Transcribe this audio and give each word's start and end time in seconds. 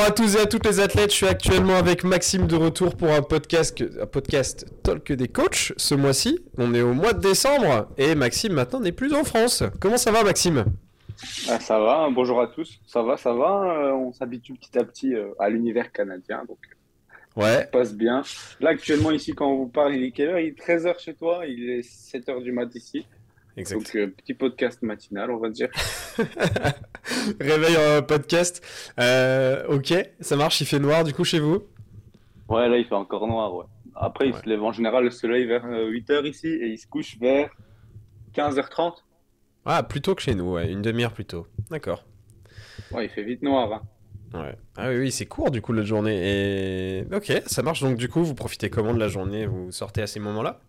Bonjour 0.00 0.12
à 0.12 0.16
tous 0.16 0.36
et 0.36 0.40
à 0.40 0.46
toutes 0.46 0.64
les 0.64 0.80
athlètes, 0.80 1.10
je 1.10 1.16
suis 1.16 1.26
actuellement 1.26 1.76
avec 1.76 2.04
Maxime 2.04 2.46
de 2.46 2.56
retour 2.56 2.96
pour 2.96 3.10
un 3.10 3.20
podcast, 3.20 3.84
un 4.00 4.06
podcast 4.06 4.64
Talk 4.82 5.12
des 5.12 5.28
coachs 5.28 5.74
ce 5.76 5.94
mois-ci. 5.94 6.38
On 6.56 6.72
est 6.72 6.80
au 6.80 6.94
mois 6.94 7.12
de 7.12 7.20
décembre 7.20 7.86
et 7.98 8.14
Maxime 8.14 8.54
maintenant 8.54 8.80
n'est 8.80 8.92
plus 8.92 9.12
en 9.12 9.24
France. 9.24 9.62
Comment 9.78 9.98
ça 9.98 10.10
va 10.10 10.24
Maxime? 10.24 10.64
Ah, 11.50 11.60
Ça 11.60 11.78
va, 11.78 12.08
bonjour 12.10 12.40
à 12.40 12.46
tous. 12.46 12.80
Ça 12.86 13.02
va, 13.02 13.18
ça 13.18 13.34
va. 13.34 13.88
Euh, 13.88 13.92
on 13.92 14.10
s'habitue 14.14 14.54
petit 14.54 14.78
à 14.78 14.84
petit 14.84 15.14
euh, 15.14 15.34
à 15.38 15.50
l'univers 15.50 15.92
canadien, 15.92 16.46
donc 16.48 16.58
euh, 17.36 17.42
ouais. 17.42 17.56
ça 17.58 17.64
passe 17.64 17.92
bien. 17.92 18.22
Là 18.60 18.70
actuellement 18.70 19.10
ici 19.10 19.34
quand 19.34 19.52
on 19.52 19.56
vous 19.58 19.68
parle, 19.68 19.94
il 19.96 20.02
est 20.02 20.12
quelle 20.12 20.30
heure? 20.30 20.40
Il 20.40 20.46
est 20.48 20.58
13h 20.58 20.98
chez 20.98 21.12
toi, 21.12 21.42
il 21.46 21.68
est 21.68 21.80
7h 21.86 22.42
du 22.42 22.52
mat 22.52 22.74
ici. 22.74 23.04
Donc, 23.68 23.96
euh, 23.96 24.08
petit 24.08 24.34
podcast 24.34 24.82
matinal, 24.82 25.30
on 25.30 25.38
va 25.38 25.50
dire. 25.50 25.68
Réveil 27.40 27.76
en 27.76 28.02
podcast. 28.02 28.64
Euh, 28.98 29.66
ok, 29.68 29.94
ça 30.20 30.36
marche, 30.36 30.60
il 30.60 30.66
fait 30.66 30.78
noir 30.78 31.04
du 31.04 31.12
coup 31.12 31.24
chez 31.24 31.40
vous? 31.40 31.64
Ouais, 32.48 32.68
là 32.68 32.76
il 32.76 32.84
fait 32.84 32.94
encore 32.94 33.26
noir, 33.26 33.54
ouais. 33.54 33.66
Après, 33.94 34.28
il 34.28 34.34
se 34.34 34.48
lève 34.48 34.62
en 34.62 34.72
général 34.72 35.04
le 35.04 35.10
soleil 35.10 35.46
vers 35.46 35.64
8h 35.66 36.12
euh, 36.12 36.28
ici 36.28 36.48
et 36.48 36.68
il 36.68 36.78
se 36.78 36.86
couche 36.86 37.18
vers 37.18 37.50
15h30. 38.34 38.94
Ah, 39.66 39.82
plutôt 39.82 40.14
que 40.14 40.22
chez 40.22 40.34
nous, 40.34 40.52
ouais, 40.52 40.70
une 40.72 40.82
demi-heure 40.82 41.12
plus 41.12 41.26
tôt. 41.26 41.46
D'accord. 41.70 42.04
Ouais, 42.92 43.06
il 43.06 43.10
fait 43.10 43.22
vite 43.22 43.42
noir. 43.42 43.72
Hein. 43.72 43.82
Ouais. 44.32 44.56
Ah 44.76 44.88
oui, 44.90 44.98
oui 44.98 45.10
c'est 45.10 45.26
court 45.26 45.50
du 45.50 45.60
coup 45.60 45.72
la 45.72 45.82
journée. 45.82 47.00
Et 47.00 47.04
ok, 47.12 47.42
ça 47.46 47.62
marche. 47.62 47.82
Donc 47.82 47.96
du 47.96 48.08
coup, 48.08 48.22
vous 48.22 48.34
profitez 48.34 48.70
comment 48.70 48.94
de 48.94 48.98
la 48.98 49.08
journée? 49.08 49.46
Vous 49.46 49.70
sortez 49.72 50.02
à 50.02 50.06
ces 50.06 50.20
moments-là? 50.20 50.60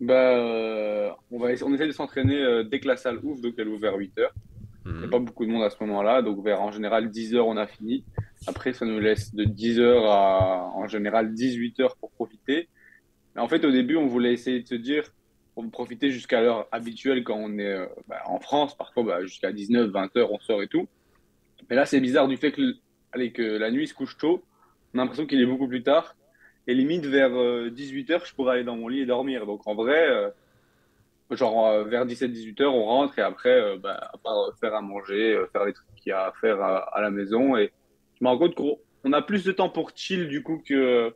Bah, 0.00 0.14
euh, 0.14 1.10
on, 1.30 1.38
va 1.38 1.52
essayer, 1.52 1.70
on 1.70 1.74
essaie 1.74 1.86
de 1.86 1.92
s'entraîner 1.92 2.42
euh, 2.42 2.64
dès 2.64 2.80
que 2.80 2.88
la 2.88 2.96
salle 2.96 3.18
ouvre, 3.22 3.40
donc 3.40 3.54
elle 3.58 3.68
ouvre 3.68 3.80
vers 3.80 3.98
8h. 3.98 4.28
Il 4.86 4.92
n'y 4.92 4.98
a 4.98 5.00
mhm. 5.02 5.10
pas 5.10 5.18
beaucoup 5.18 5.44
de 5.44 5.50
monde 5.50 5.62
à 5.62 5.70
ce 5.70 5.76
moment-là, 5.80 6.22
donc 6.22 6.42
vers 6.42 6.62
en 6.62 6.70
général 6.70 7.08
10h 7.10 7.38
on 7.38 7.58
a 7.58 7.66
fini. 7.66 8.04
Après, 8.46 8.72
ça 8.72 8.86
nous 8.86 8.98
laisse 8.98 9.34
de 9.34 9.44
10h 9.44 10.06
à 10.06 10.70
en 10.74 10.88
général 10.88 11.34
18h 11.34 11.96
pour 12.00 12.10
profiter. 12.12 12.68
Mais 13.34 13.42
en 13.42 13.48
fait, 13.48 13.64
au 13.64 13.70
début, 13.70 13.96
on 13.96 14.06
voulait 14.06 14.32
essayer 14.32 14.62
de 14.62 14.66
se 14.66 14.74
dire, 14.74 15.04
on 15.56 15.68
profiter 15.68 16.10
jusqu'à 16.10 16.40
l'heure 16.40 16.66
habituelle 16.72 17.22
quand 17.22 17.36
on 17.36 17.58
est 17.58 17.66
euh, 17.66 17.86
bah, 18.08 18.22
en 18.26 18.40
France. 18.40 18.76
Parfois, 18.76 19.02
bah, 19.02 19.22
jusqu'à 19.22 19.52
19, 19.52 19.90
20h, 19.90 20.26
on 20.30 20.38
sort 20.38 20.62
et 20.62 20.68
tout. 20.68 20.88
Mais 21.68 21.76
là, 21.76 21.84
c'est 21.84 22.00
bizarre 22.00 22.26
du 22.26 22.38
fait 22.38 22.52
que, 22.52 22.76
allez, 23.12 23.32
que 23.32 23.42
la 23.42 23.70
nuit 23.70 23.86
se 23.86 23.94
couche 23.94 24.16
tôt. 24.16 24.42
On 24.94 24.98
a 24.98 25.02
l'impression 25.02 25.26
qu'il 25.26 25.40
est 25.40 25.46
beaucoup 25.46 25.68
plus 25.68 25.82
tard. 25.82 26.16
Et 26.70 26.74
limite, 26.74 27.04
vers 27.04 27.32
18h, 27.32 28.12
euh, 28.12 28.18
je 28.24 28.32
pourrais 28.32 28.52
aller 28.54 28.62
dans 28.62 28.76
mon 28.76 28.86
lit 28.86 29.00
et 29.00 29.06
dormir. 29.06 29.44
Donc 29.44 29.66
en 29.66 29.74
vrai, 29.74 30.08
euh, 30.08 30.30
genre 31.32 31.66
euh, 31.66 31.82
vers 31.82 32.06
17-18h, 32.06 32.64
on 32.66 32.84
rentre 32.84 33.18
et 33.18 33.22
après, 33.22 33.76
bah, 33.78 34.08
à 34.12 34.16
part 34.18 34.52
faire 34.60 34.72
à 34.76 34.80
manger, 34.80 35.36
faire 35.52 35.64
les 35.64 35.72
trucs 35.72 35.88
qu'il 35.96 36.10
y 36.10 36.12
a 36.12 36.26
à 36.26 36.32
faire 36.40 36.62
à, 36.62 37.00
la 37.00 37.10
maison. 37.10 37.56
Et 37.56 37.72
je 38.14 38.24
me 38.24 38.28
rends 38.28 38.38
compte 38.38 38.54
qu'on 38.54 39.12
a 39.12 39.20
plus 39.20 39.42
de 39.42 39.50
temps 39.50 39.68
pour 39.68 39.90
chill 39.96 40.28
du 40.28 40.44
coup 40.44 40.62
que 40.64 41.12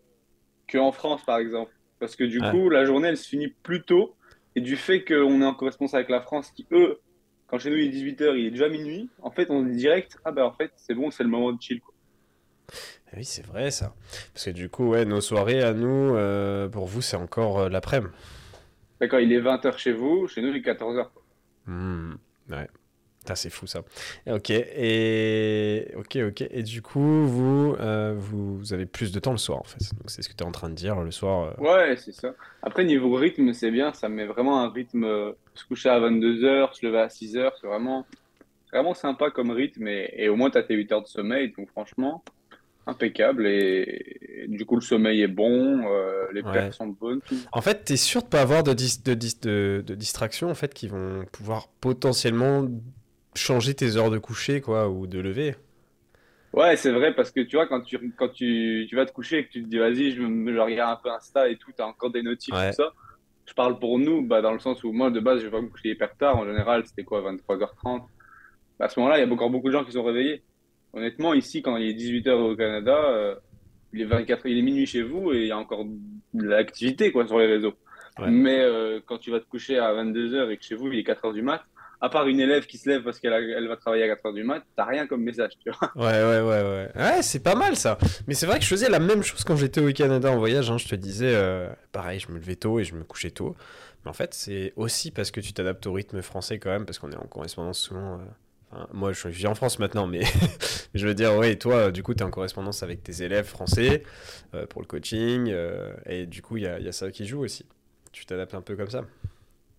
qu'en 0.68 0.90
France, 0.90 1.24
par 1.24 1.38
exemple. 1.38 1.70
Parce 2.00 2.16
que 2.16 2.24
du 2.24 2.40
coup, 2.40 2.68
la 2.68 2.84
journée, 2.84 3.06
elle 3.06 3.16
se 3.16 3.28
finit 3.28 3.54
plus 3.62 3.84
tôt. 3.84 4.16
Et 4.56 4.60
du 4.60 4.74
fait 4.74 5.04
qu'on 5.04 5.40
est 5.40 5.44
en 5.44 5.54
correspondance 5.54 5.94
avec 5.94 6.08
la 6.08 6.20
France, 6.20 6.50
qui 6.50 6.66
eux, 6.72 6.98
quand 7.46 7.60
chez 7.60 7.70
nous 7.70 7.76
il 7.76 7.96
est 7.96 8.12
18h, 8.12 8.36
il 8.36 8.46
est 8.46 8.50
déjà 8.50 8.68
minuit, 8.68 9.08
en 9.22 9.30
fait, 9.30 9.50
on 9.50 9.62
dit 9.62 9.76
direct, 9.76 10.18
ah 10.24 10.32
ben 10.32 10.42
en 10.42 10.52
fait, 10.52 10.72
c'est 10.74 10.94
bon, 10.94 11.12
c'est 11.12 11.22
le 11.22 11.28
moment 11.28 11.52
de 11.52 11.62
chill. 11.62 11.80
Quoi. 11.80 11.93
Oui, 13.16 13.24
c'est 13.24 13.46
vrai 13.46 13.70
ça. 13.70 13.94
Parce 14.32 14.46
que 14.46 14.50
du 14.50 14.68
coup, 14.68 14.90
ouais, 14.90 15.04
nos 15.04 15.20
soirées 15.20 15.62
à 15.62 15.72
nous, 15.72 16.16
euh, 16.16 16.68
pour 16.68 16.86
vous, 16.86 17.00
c'est 17.00 17.16
encore 17.16 17.60
euh, 17.60 17.68
l'après-midi. 17.68 18.12
D'accord, 19.00 19.20
il 19.20 19.32
est 19.32 19.40
20h 19.40 19.78
chez 19.78 19.92
vous, 19.92 20.26
chez 20.28 20.42
nous, 20.42 20.48
il 20.48 20.56
est 20.56 20.60
14h. 20.60 21.06
Mmh, 21.66 22.14
ouais. 22.50 22.66
c'est 23.34 23.50
fou 23.50 23.66
ça. 23.66 23.82
Ok, 24.26 24.50
et 24.50 25.92
ok, 25.96 26.18
ok. 26.28 26.44
Et 26.50 26.62
du 26.62 26.82
coup, 26.82 27.26
vous, 27.26 27.76
euh, 27.80 28.14
vous, 28.16 28.72
avez 28.72 28.86
plus 28.86 29.12
de 29.12 29.20
temps 29.20 29.32
le 29.32 29.38
soir 29.38 29.58
en 29.58 29.64
fait. 29.64 29.78
Donc 29.94 30.10
c'est 30.10 30.22
ce 30.22 30.28
que 30.28 30.34
tu 30.34 30.42
es 30.42 30.46
en 30.46 30.52
train 30.52 30.68
de 30.68 30.74
dire 30.74 31.00
le 31.00 31.10
soir. 31.10 31.58
Ouais, 31.60 31.96
c'est 31.96 32.12
ça. 32.12 32.34
Après, 32.62 32.84
niveau 32.84 33.14
rythme, 33.14 33.52
c'est 33.52 33.70
bien. 33.70 33.92
Ça 33.92 34.08
met 34.08 34.26
vraiment 34.26 34.60
un 34.60 34.70
rythme. 34.70 35.34
se 35.54 35.64
coucher 35.66 35.88
à 35.88 36.00
22h, 36.00 36.74
se 36.74 36.84
lever 36.84 37.00
à 37.00 37.08
6h, 37.08 37.52
c'est 37.60 37.66
vraiment, 37.66 38.06
vraiment 38.72 38.94
sympa 38.94 39.30
comme 39.30 39.50
rythme. 39.50 39.86
Et, 39.88 40.12
et 40.16 40.28
au 40.28 40.36
moins, 40.36 40.50
tu 40.50 40.58
as 40.58 40.62
tes 40.62 40.74
8 40.74 40.92
heures 40.92 41.02
de 41.02 41.08
sommeil. 41.08 41.52
Donc 41.56 41.68
franchement, 41.70 42.22
impeccable 42.86 43.46
et, 43.46 44.46
du 44.48 44.66
coup 44.66 44.76
le 44.76 44.82
sommeil 44.82 45.22
est 45.22 45.28
bon, 45.28 45.86
euh, 45.86 46.26
les 46.32 46.42
ouais. 46.42 46.72
sont 46.72 46.88
bonnes. 46.88 47.20
En 47.52 47.60
fait, 47.60 47.84
tu 47.86 47.94
es 47.94 47.96
sûr 47.96 48.22
de 48.22 48.28
pas 48.28 48.42
avoir 48.42 48.62
de, 48.62 48.72
de, 48.72 49.14
de, 49.14 49.82
de, 49.86 49.94
distractions 49.94 50.50
en 50.50 50.54
fait 50.54 50.74
qui 50.74 50.88
vont 50.88 51.24
pouvoir 51.32 51.68
potentiellement 51.80 52.68
changer 53.34 53.74
tes 53.74 53.96
heures 53.96 54.10
de 54.10 54.18
coucher 54.18 54.60
quoi 54.60 54.88
ou 54.88 55.06
de 55.06 55.18
lever? 55.18 55.56
Ouais, 56.52 56.76
c'est 56.76 56.92
vrai 56.92 57.14
parce 57.14 57.30
que 57.30 57.40
tu 57.40 57.56
vois 57.56 57.66
quand 57.66 57.80
tu 57.80 57.98
quand 58.16 58.28
tu, 58.28 58.86
tu 58.88 58.96
vas 58.96 59.06
te 59.06 59.12
coucher 59.12 59.38
et 59.38 59.46
que 59.46 59.50
tu 59.50 59.62
te 59.62 59.68
dis 59.68 59.78
vas-y, 59.78 60.12
je, 60.12 60.22
regarde 60.60 60.98
un 60.98 61.02
peu 61.02 61.10
Insta 61.10 61.48
et 61.48 61.56
tout, 61.56 61.72
tu 61.74 61.82
as 61.82 61.86
encore 61.86 62.10
des 62.10 62.22
notifs 62.22 62.54
tout 62.54 62.72
ça. 62.72 62.92
Je 63.46 63.52
parle 63.52 63.78
pour 63.78 63.98
nous 63.98 64.22
bah, 64.22 64.40
dans 64.40 64.52
le 64.52 64.58
sens 64.58 64.84
où 64.84 64.92
moi 64.92 65.10
de 65.10 65.20
base, 65.20 65.40
je 65.40 65.48
vais 65.48 65.60
me 65.60 65.68
coucher 65.68 65.90
hyper 65.90 66.16
tard 66.16 66.36
en 66.36 66.46
général, 66.46 66.86
c'était 66.86 67.04
quoi 67.04 67.22
23h30. 67.22 68.02
Bah, 68.78 68.86
à 68.86 68.88
ce 68.88 68.98
moment-là, 69.00 69.18
il 69.18 69.26
y 69.26 69.28
a 69.28 69.32
encore 69.32 69.50
beaucoup 69.50 69.68
de 69.68 69.72
gens 69.72 69.84
qui 69.84 69.92
sont 69.92 70.04
réveillés. 70.04 70.42
Honnêtement, 70.94 71.34
ici, 71.34 71.60
quand 71.60 71.76
il 71.76 71.90
est 71.90 71.94
18h 71.94 72.30
au 72.30 72.56
Canada, 72.56 72.96
euh, 72.96 73.34
il, 73.92 74.02
est 74.02 74.04
24, 74.04 74.46
il 74.46 74.58
est 74.58 74.62
minuit 74.62 74.86
chez 74.86 75.02
vous 75.02 75.32
et 75.32 75.42
il 75.42 75.46
y 75.48 75.52
a 75.52 75.58
encore 75.58 75.84
de 75.84 76.44
l'activité 76.44 77.10
quoi, 77.10 77.26
sur 77.26 77.38
les 77.38 77.46
réseaux. 77.46 77.74
Mais 78.28 78.60
euh, 78.60 79.00
quand 79.04 79.18
tu 79.18 79.32
vas 79.32 79.40
te 79.40 79.46
coucher 79.46 79.78
à 79.78 79.92
22h 79.92 80.50
et 80.50 80.56
que 80.56 80.64
chez 80.64 80.76
vous, 80.76 80.92
il 80.92 81.00
est 81.00 81.02
4h 81.02 81.34
du 81.34 81.42
mat, 81.42 81.62
à 82.00 82.08
part 82.08 82.28
une 82.28 82.38
élève 82.38 82.66
qui 82.66 82.78
se 82.78 82.88
lève 82.88 83.02
parce 83.02 83.18
qu'elle 83.18 83.32
elle 83.32 83.66
va 83.66 83.76
travailler 83.76 84.08
à 84.08 84.14
4h 84.14 84.34
du 84.34 84.44
mat, 84.44 84.62
t'as 84.76 84.84
rien 84.84 85.08
comme 85.08 85.22
message, 85.22 85.52
tu 85.58 85.70
vois. 85.70 85.90
Ouais, 85.96 86.22
ouais, 86.22 86.40
ouais, 86.40 86.62
ouais. 86.62 86.90
Ouais, 86.94 87.22
c'est 87.22 87.42
pas 87.42 87.56
mal 87.56 87.74
ça. 87.74 87.98
Mais 88.28 88.34
c'est 88.34 88.46
vrai 88.46 88.58
que 88.58 88.64
je 88.64 88.68
faisais 88.68 88.88
la 88.88 89.00
même 89.00 89.22
chose 89.22 89.42
quand 89.42 89.56
j'étais 89.56 89.80
au 89.80 89.92
Canada 89.92 90.30
en 90.30 90.38
voyage. 90.38 90.70
Hein. 90.70 90.78
Je 90.78 90.86
te 90.86 90.94
disais, 90.94 91.34
euh, 91.34 91.68
pareil, 91.90 92.20
je 92.20 92.30
me 92.30 92.38
levais 92.38 92.56
tôt 92.56 92.78
et 92.78 92.84
je 92.84 92.94
me 92.94 93.02
couchais 93.02 93.30
tôt. 93.30 93.56
Mais 94.04 94.10
en 94.10 94.14
fait, 94.14 94.32
c'est 94.34 94.72
aussi 94.76 95.10
parce 95.10 95.32
que 95.32 95.40
tu 95.40 95.52
t'adaptes 95.52 95.86
au 95.86 95.92
rythme 95.92 96.22
français 96.22 96.58
quand 96.58 96.70
même, 96.70 96.84
parce 96.84 97.00
qu'on 97.00 97.10
est 97.10 97.16
en 97.16 97.26
correspondance 97.26 97.80
souvent 97.80 98.20
moi, 98.92 99.12
je 99.12 99.28
vis 99.28 99.46
en 99.46 99.54
France 99.54 99.78
maintenant, 99.78 100.06
mais 100.06 100.22
je 100.94 101.06
veux 101.06 101.14
dire, 101.14 101.36
oui, 101.36 101.58
toi, 101.58 101.90
du 101.90 102.02
coup, 102.02 102.14
tu 102.14 102.20
es 102.20 102.22
en 102.22 102.30
correspondance 102.30 102.82
avec 102.82 103.02
tes 103.02 103.22
élèves 103.22 103.46
français 103.46 104.02
euh, 104.54 104.66
pour 104.66 104.80
le 104.80 104.86
coaching, 104.86 105.50
euh, 105.50 105.92
et 106.06 106.26
du 106.26 106.42
coup, 106.42 106.56
il 106.56 106.64
y 106.64 106.66
a, 106.66 106.78
y 106.78 106.88
a, 106.88 106.92
ça 106.92 107.10
qui 107.10 107.26
joue 107.26 107.44
aussi. 107.44 107.66
Tu 108.12 108.26
t'adaptes 108.26 108.54
un 108.54 108.60
peu 108.60 108.76
comme 108.76 108.90
ça. 108.90 109.04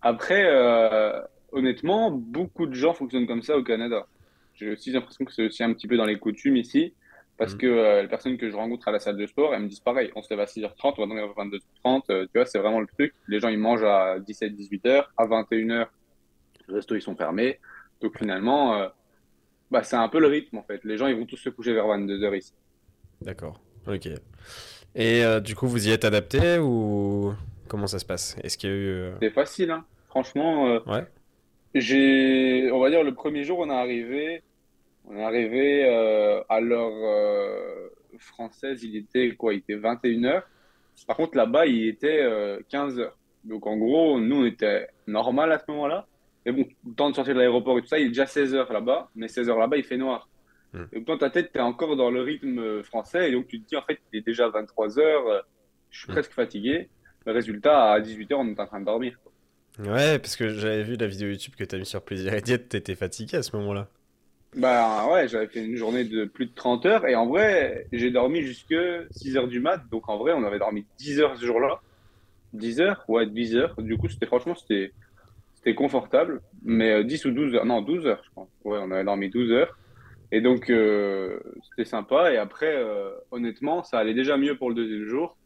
Après, 0.02 0.44
euh, 0.46 1.20
honnêtement, 1.52 2.10
beaucoup 2.10 2.66
de 2.66 2.74
gens 2.74 2.94
fonctionnent 2.94 3.26
comme 3.26 3.42
ça 3.42 3.56
au 3.56 3.62
Canada. 3.62 4.06
J'ai 4.54 4.70
aussi 4.72 4.90
l'impression 4.90 5.24
que 5.24 5.32
c'est 5.32 5.46
aussi 5.46 5.62
un 5.62 5.72
petit 5.72 5.86
peu 5.86 5.96
dans 5.96 6.04
les 6.04 6.18
coutumes 6.18 6.56
ici, 6.56 6.94
parce 7.36 7.54
mmh. 7.54 7.58
que 7.58 8.00
les 8.02 8.08
personnes 8.08 8.38
que 8.38 8.48
je 8.48 8.56
rencontre 8.56 8.88
à 8.88 8.92
la 8.92 8.98
salle 8.98 9.16
de 9.16 9.26
sport, 9.26 9.54
elles 9.54 9.62
me 9.62 9.68
disent 9.68 9.80
pareil, 9.80 10.10
on 10.16 10.22
se 10.22 10.30
lève 10.30 10.40
à 10.40 10.46
6h30, 10.46 10.94
on 10.96 11.02
va 11.02 11.06
dormir 11.06 11.24
à 11.24 11.44
22h30, 11.44 12.26
tu 12.26 12.30
vois, 12.34 12.46
c'est 12.46 12.58
vraiment 12.58 12.80
le 12.80 12.86
truc. 12.86 13.12
Les 13.28 13.40
gens, 13.40 13.48
ils 13.48 13.58
mangent 13.58 13.84
à 13.84 14.18
17-18h, 14.20 15.04
à 15.16 15.26
21h, 15.26 15.86
les 16.68 16.74
restos, 16.74 16.94
ils 16.94 17.02
sont 17.02 17.16
fermés. 17.16 17.58
Donc 18.00 18.18
finalement, 18.18 18.74
euh, 18.76 18.88
bah, 19.70 19.82
c'est 19.82 19.96
un 19.96 20.08
peu 20.08 20.20
le 20.20 20.26
rythme 20.26 20.58
en 20.58 20.62
fait. 20.62 20.84
Les 20.84 20.96
gens 20.96 21.06
ils 21.06 21.16
vont 21.16 21.26
tous 21.26 21.36
se 21.36 21.48
coucher 21.48 21.72
vers 21.72 21.86
22h 21.86 22.36
ici. 22.36 22.52
D'accord, 23.20 23.60
ok. 23.86 24.06
Et 24.94 25.24
euh, 25.24 25.40
du 25.40 25.54
coup, 25.54 25.66
vous 25.66 25.88
y 25.88 25.90
êtes 25.90 26.04
adapté 26.04 26.58
ou 26.58 27.34
comment 27.68 27.86
ça 27.86 27.98
se 27.98 28.04
passe? 28.04 28.36
Est-ce 28.42 28.56
qu'il 28.58 28.70
y 28.70 28.72
a 28.72 28.76
eu. 28.76 28.88
Euh, 28.88 29.12
c'est 29.20 29.30
facile, 29.30 29.70
hein. 29.70 29.84
franchement. 30.08 30.80
ouais. 30.86 31.04
J'ai, 31.74 32.70
on 32.72 32.80
va 32.80 32.88
dire, 32.88 33.02
le 33.02 33.12
premier 33.12 33.44
jour, 33.44 33.58
on 33.58 33.68
est 33.68 33.74
arrivé, 33.74 34.42
on 35.04 35.14
est 35.14 35.22
arrivé 35.22 35.84
à 36.48 36.60
l'heure 36.60 37.90
française, 38.18 38.82
il 38.82 38.96
était 38.96 39.34
quoi? 39.34 39.52
Il 39.52 39.58
était 39.58 39.76
21h. 39.76 40.42
Par 41.06 41.16
contre, 41.18 41.36
là-bas, 41.36 41.66
il 41.66 41.86
était 41.88 42.24
15h. 42.70 43.10
Donc 43.44 43.66
en 43.66 43.76
gros, 43.76 44.18
nous, 44.18 44.36
on 44.36 44.46
était 44.46 44.88
normal 45.06 45.52
à 45.52 45.58
ce 45.58 45.64
moment-là. 45.68 46.06
Mais 46.46 46.52
bon, 46.52 46.64
le 46.86 46.94
temps 46.94 47.10
de 47.10 47.14
sortir 47.16 47.34
de 47.34 47.40
l'aéroport 47.40 47.76
et 47.76 47.82
tout 47.82 47.88
ça, 47.88 47.98
il 47.98 48.06
est 48.06 48.08
déjà 48.08 48.24
16h 48.24 48.72
là-bas, 48.72 49.10
mais 49.16 49.26
16h 49.26 49.58
là-bas, 49.58 49.76
il 49.76 49.82
fait 49.82 49.96
noir. 49.96 50.28
Hmm. 50.72 50.84
Et 50.92 51.00
dans 51.00 51.18
ta 51.18 51.28
tête, 51.28 51.50
tu 51.52 51.58
es 51.58 51.62
encore 51.62 51.96
dans 51.96 52.10
le 52.10 52.22
rythme 52.22 52.84
français, 52.84 53.28
et 53.28 53.32
donc 53.32 53.48
tu 53.48 53.60
te 53.60 53.68
dis, 53.68 53.76
en 53.76 53.82
fait, 53.82 53.98
il 54.12 54.20
est 54.20 54.22
déjà 54.22 54.48
23h, 54.48 55.00
euh, 55.00 55.40
je 55.90 55.98
suis 55.98 56.08
hmm. 56.08 56.12
presque 56.12 56.32
fatigué. 56.32 56.88
Le 57.26 57.32
résultat, 57.32 57.92
à 57.92 58.00
18h, 58.00 58.34
on 58.34 58.46
est 58.46 58.60
en 58.60 58.66
train 58.66 58.78
de 58.78 58.84
dormir. 58.84 59.18
Ouais, 59.80 60.20
parce 60.20 60.36
que 60.36 60.48
j'avais 60.48 60.84
vu 60.84 60.96
la 60.96 61.08
vidéo 61.08 61.28
YouTube 61.28 61.54
que 61.58 61.64
tu 61.64 61.74
as 61.74 61.78
mis 61.78 61.84
sur 61.84 62.00
Plaisir 62.00 62.32
et 62.32 62.40
Diète, 62.40 62.68
tu 62.68 62.76
étais 62.76 62.94
fatigué 62.94 63.38
à 63.38 63.42
ce 63.42 63.54
moment-là. 63.56 63.88
Bah 64.54 65.08
ouais, 65.12 65.28
j'avais 65.28 65.48
fait 65.48 65.64
une 65.64 65.76
journée 65.76 66.04
de 66.04 66.24
plus 66.24 66.46
de 66.46 66.54
30 66.54 66.86
heures, 66.86 67.06
et 67.06 67.16
en 67.16 67.26
vrai, 67.26 67.88
j'ai 67.92 68.12
dormi 68.12 68.42
jusque 68.42 68.72
6h 68.72 69.48
du 69.48 69.58
mat, 69.58 69.82
donc 69.90 70.08
en 70.08 70.16
vrai, 70.16 70.32
on 70.32 70.44
avait 70.44 70.60
dormi 70.60 70.86
10 70.98 71.20
heures 71.20 71.36
ce 71.36 71.44
jour-là. 71.44 71.80
10 72.52 72.80
heures? 72.80 73.04
Ouais, 73.08 73.26
10 73.26 73.56
heures. 73.56 73.74
Du 73.82 73.98
coup, 73.98 74.08
c'était 74.08 74.26
franchement, 74.26 74.54
c'était 74.54 74.92
c'était 75.66 75.74
confortable, 75.74 76.42
mais 76.62 77.02
10 77.02 77.26
euh, 77.26 77.28
ou 77.28 77.32
12 77.32 77.54
heures, 77.56 77.64
non, 77.64 77.82
12 77.82 78.06
heures, 78.06 78.22
je 78.24 78.30
pense. 78.36 78.48
Ouais, 78.64 78.78
on 78.80 78.92
avait 78.92 79.02
dormi 79.02 79.28
12 79.28 79.50
heures. 79.50 79.76
Et 80.30 80.40
donc, 80.40 80.70
euh, 80.70 81.40
c'était 81.68 81.88
sympa. 81.88 82.32
Et 82.32 82.36
après, 82.36 82.76
euh, 82.76 83.10
honnêtement, 83.32 83.82
ça 83.82 83.98
allait 83.98 84.14
déjà 84.14 84.36
mieux 84.36 84.56
pour 84.56 84.68
le 84.68 84.76
deuxième 84.76 85.08
jour. 85.08 85.36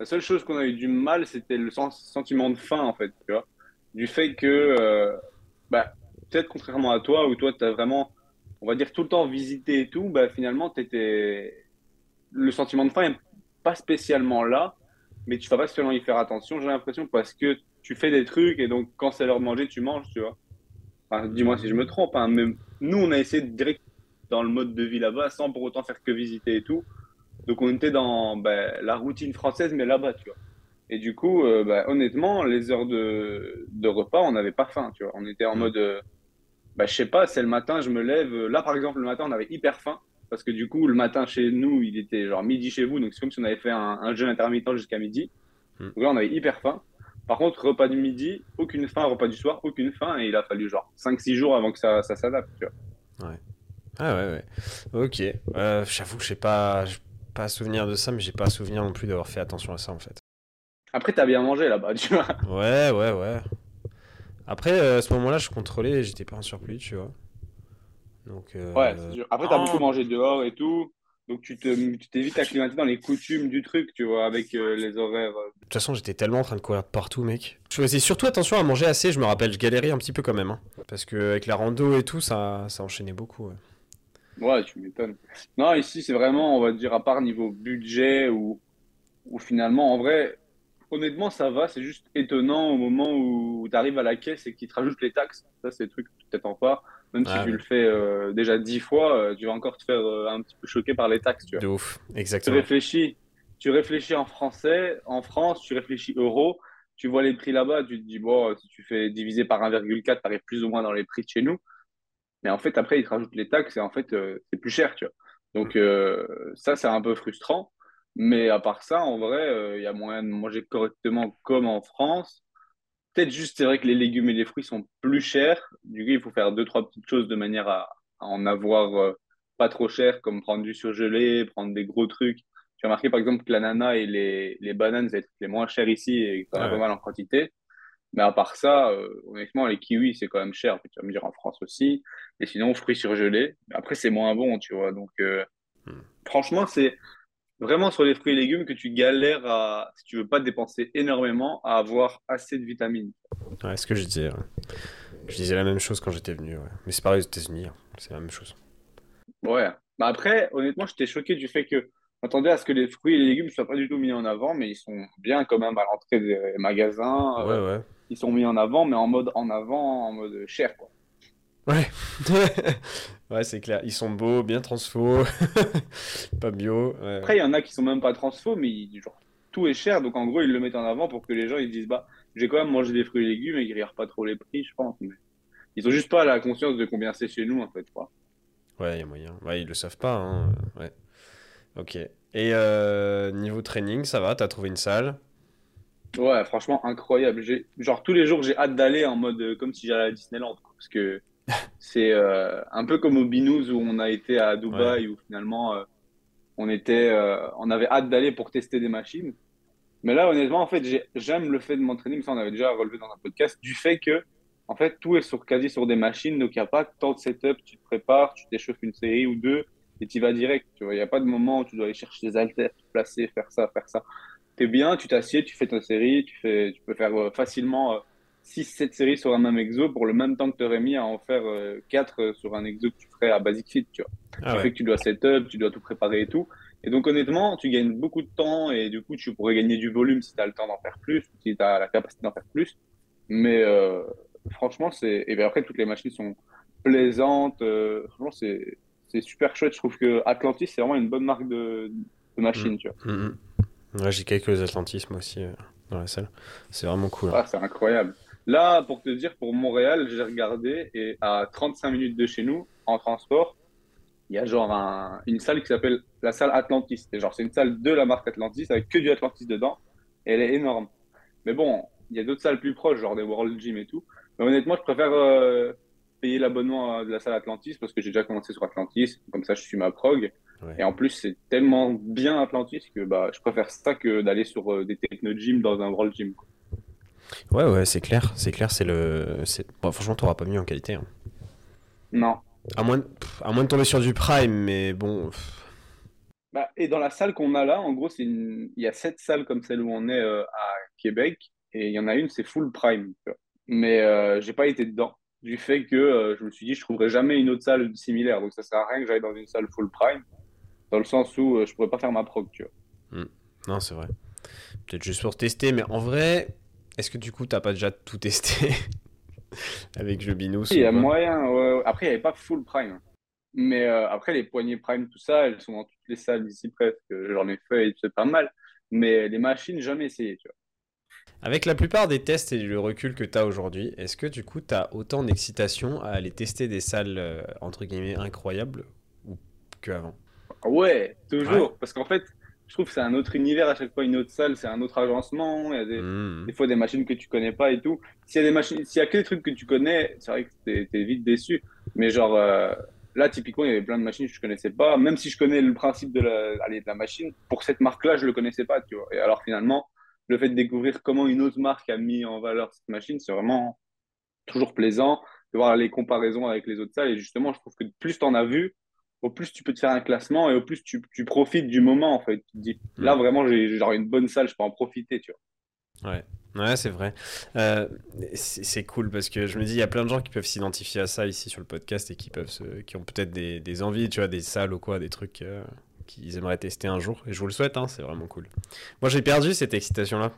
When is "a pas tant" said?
216.62-217.14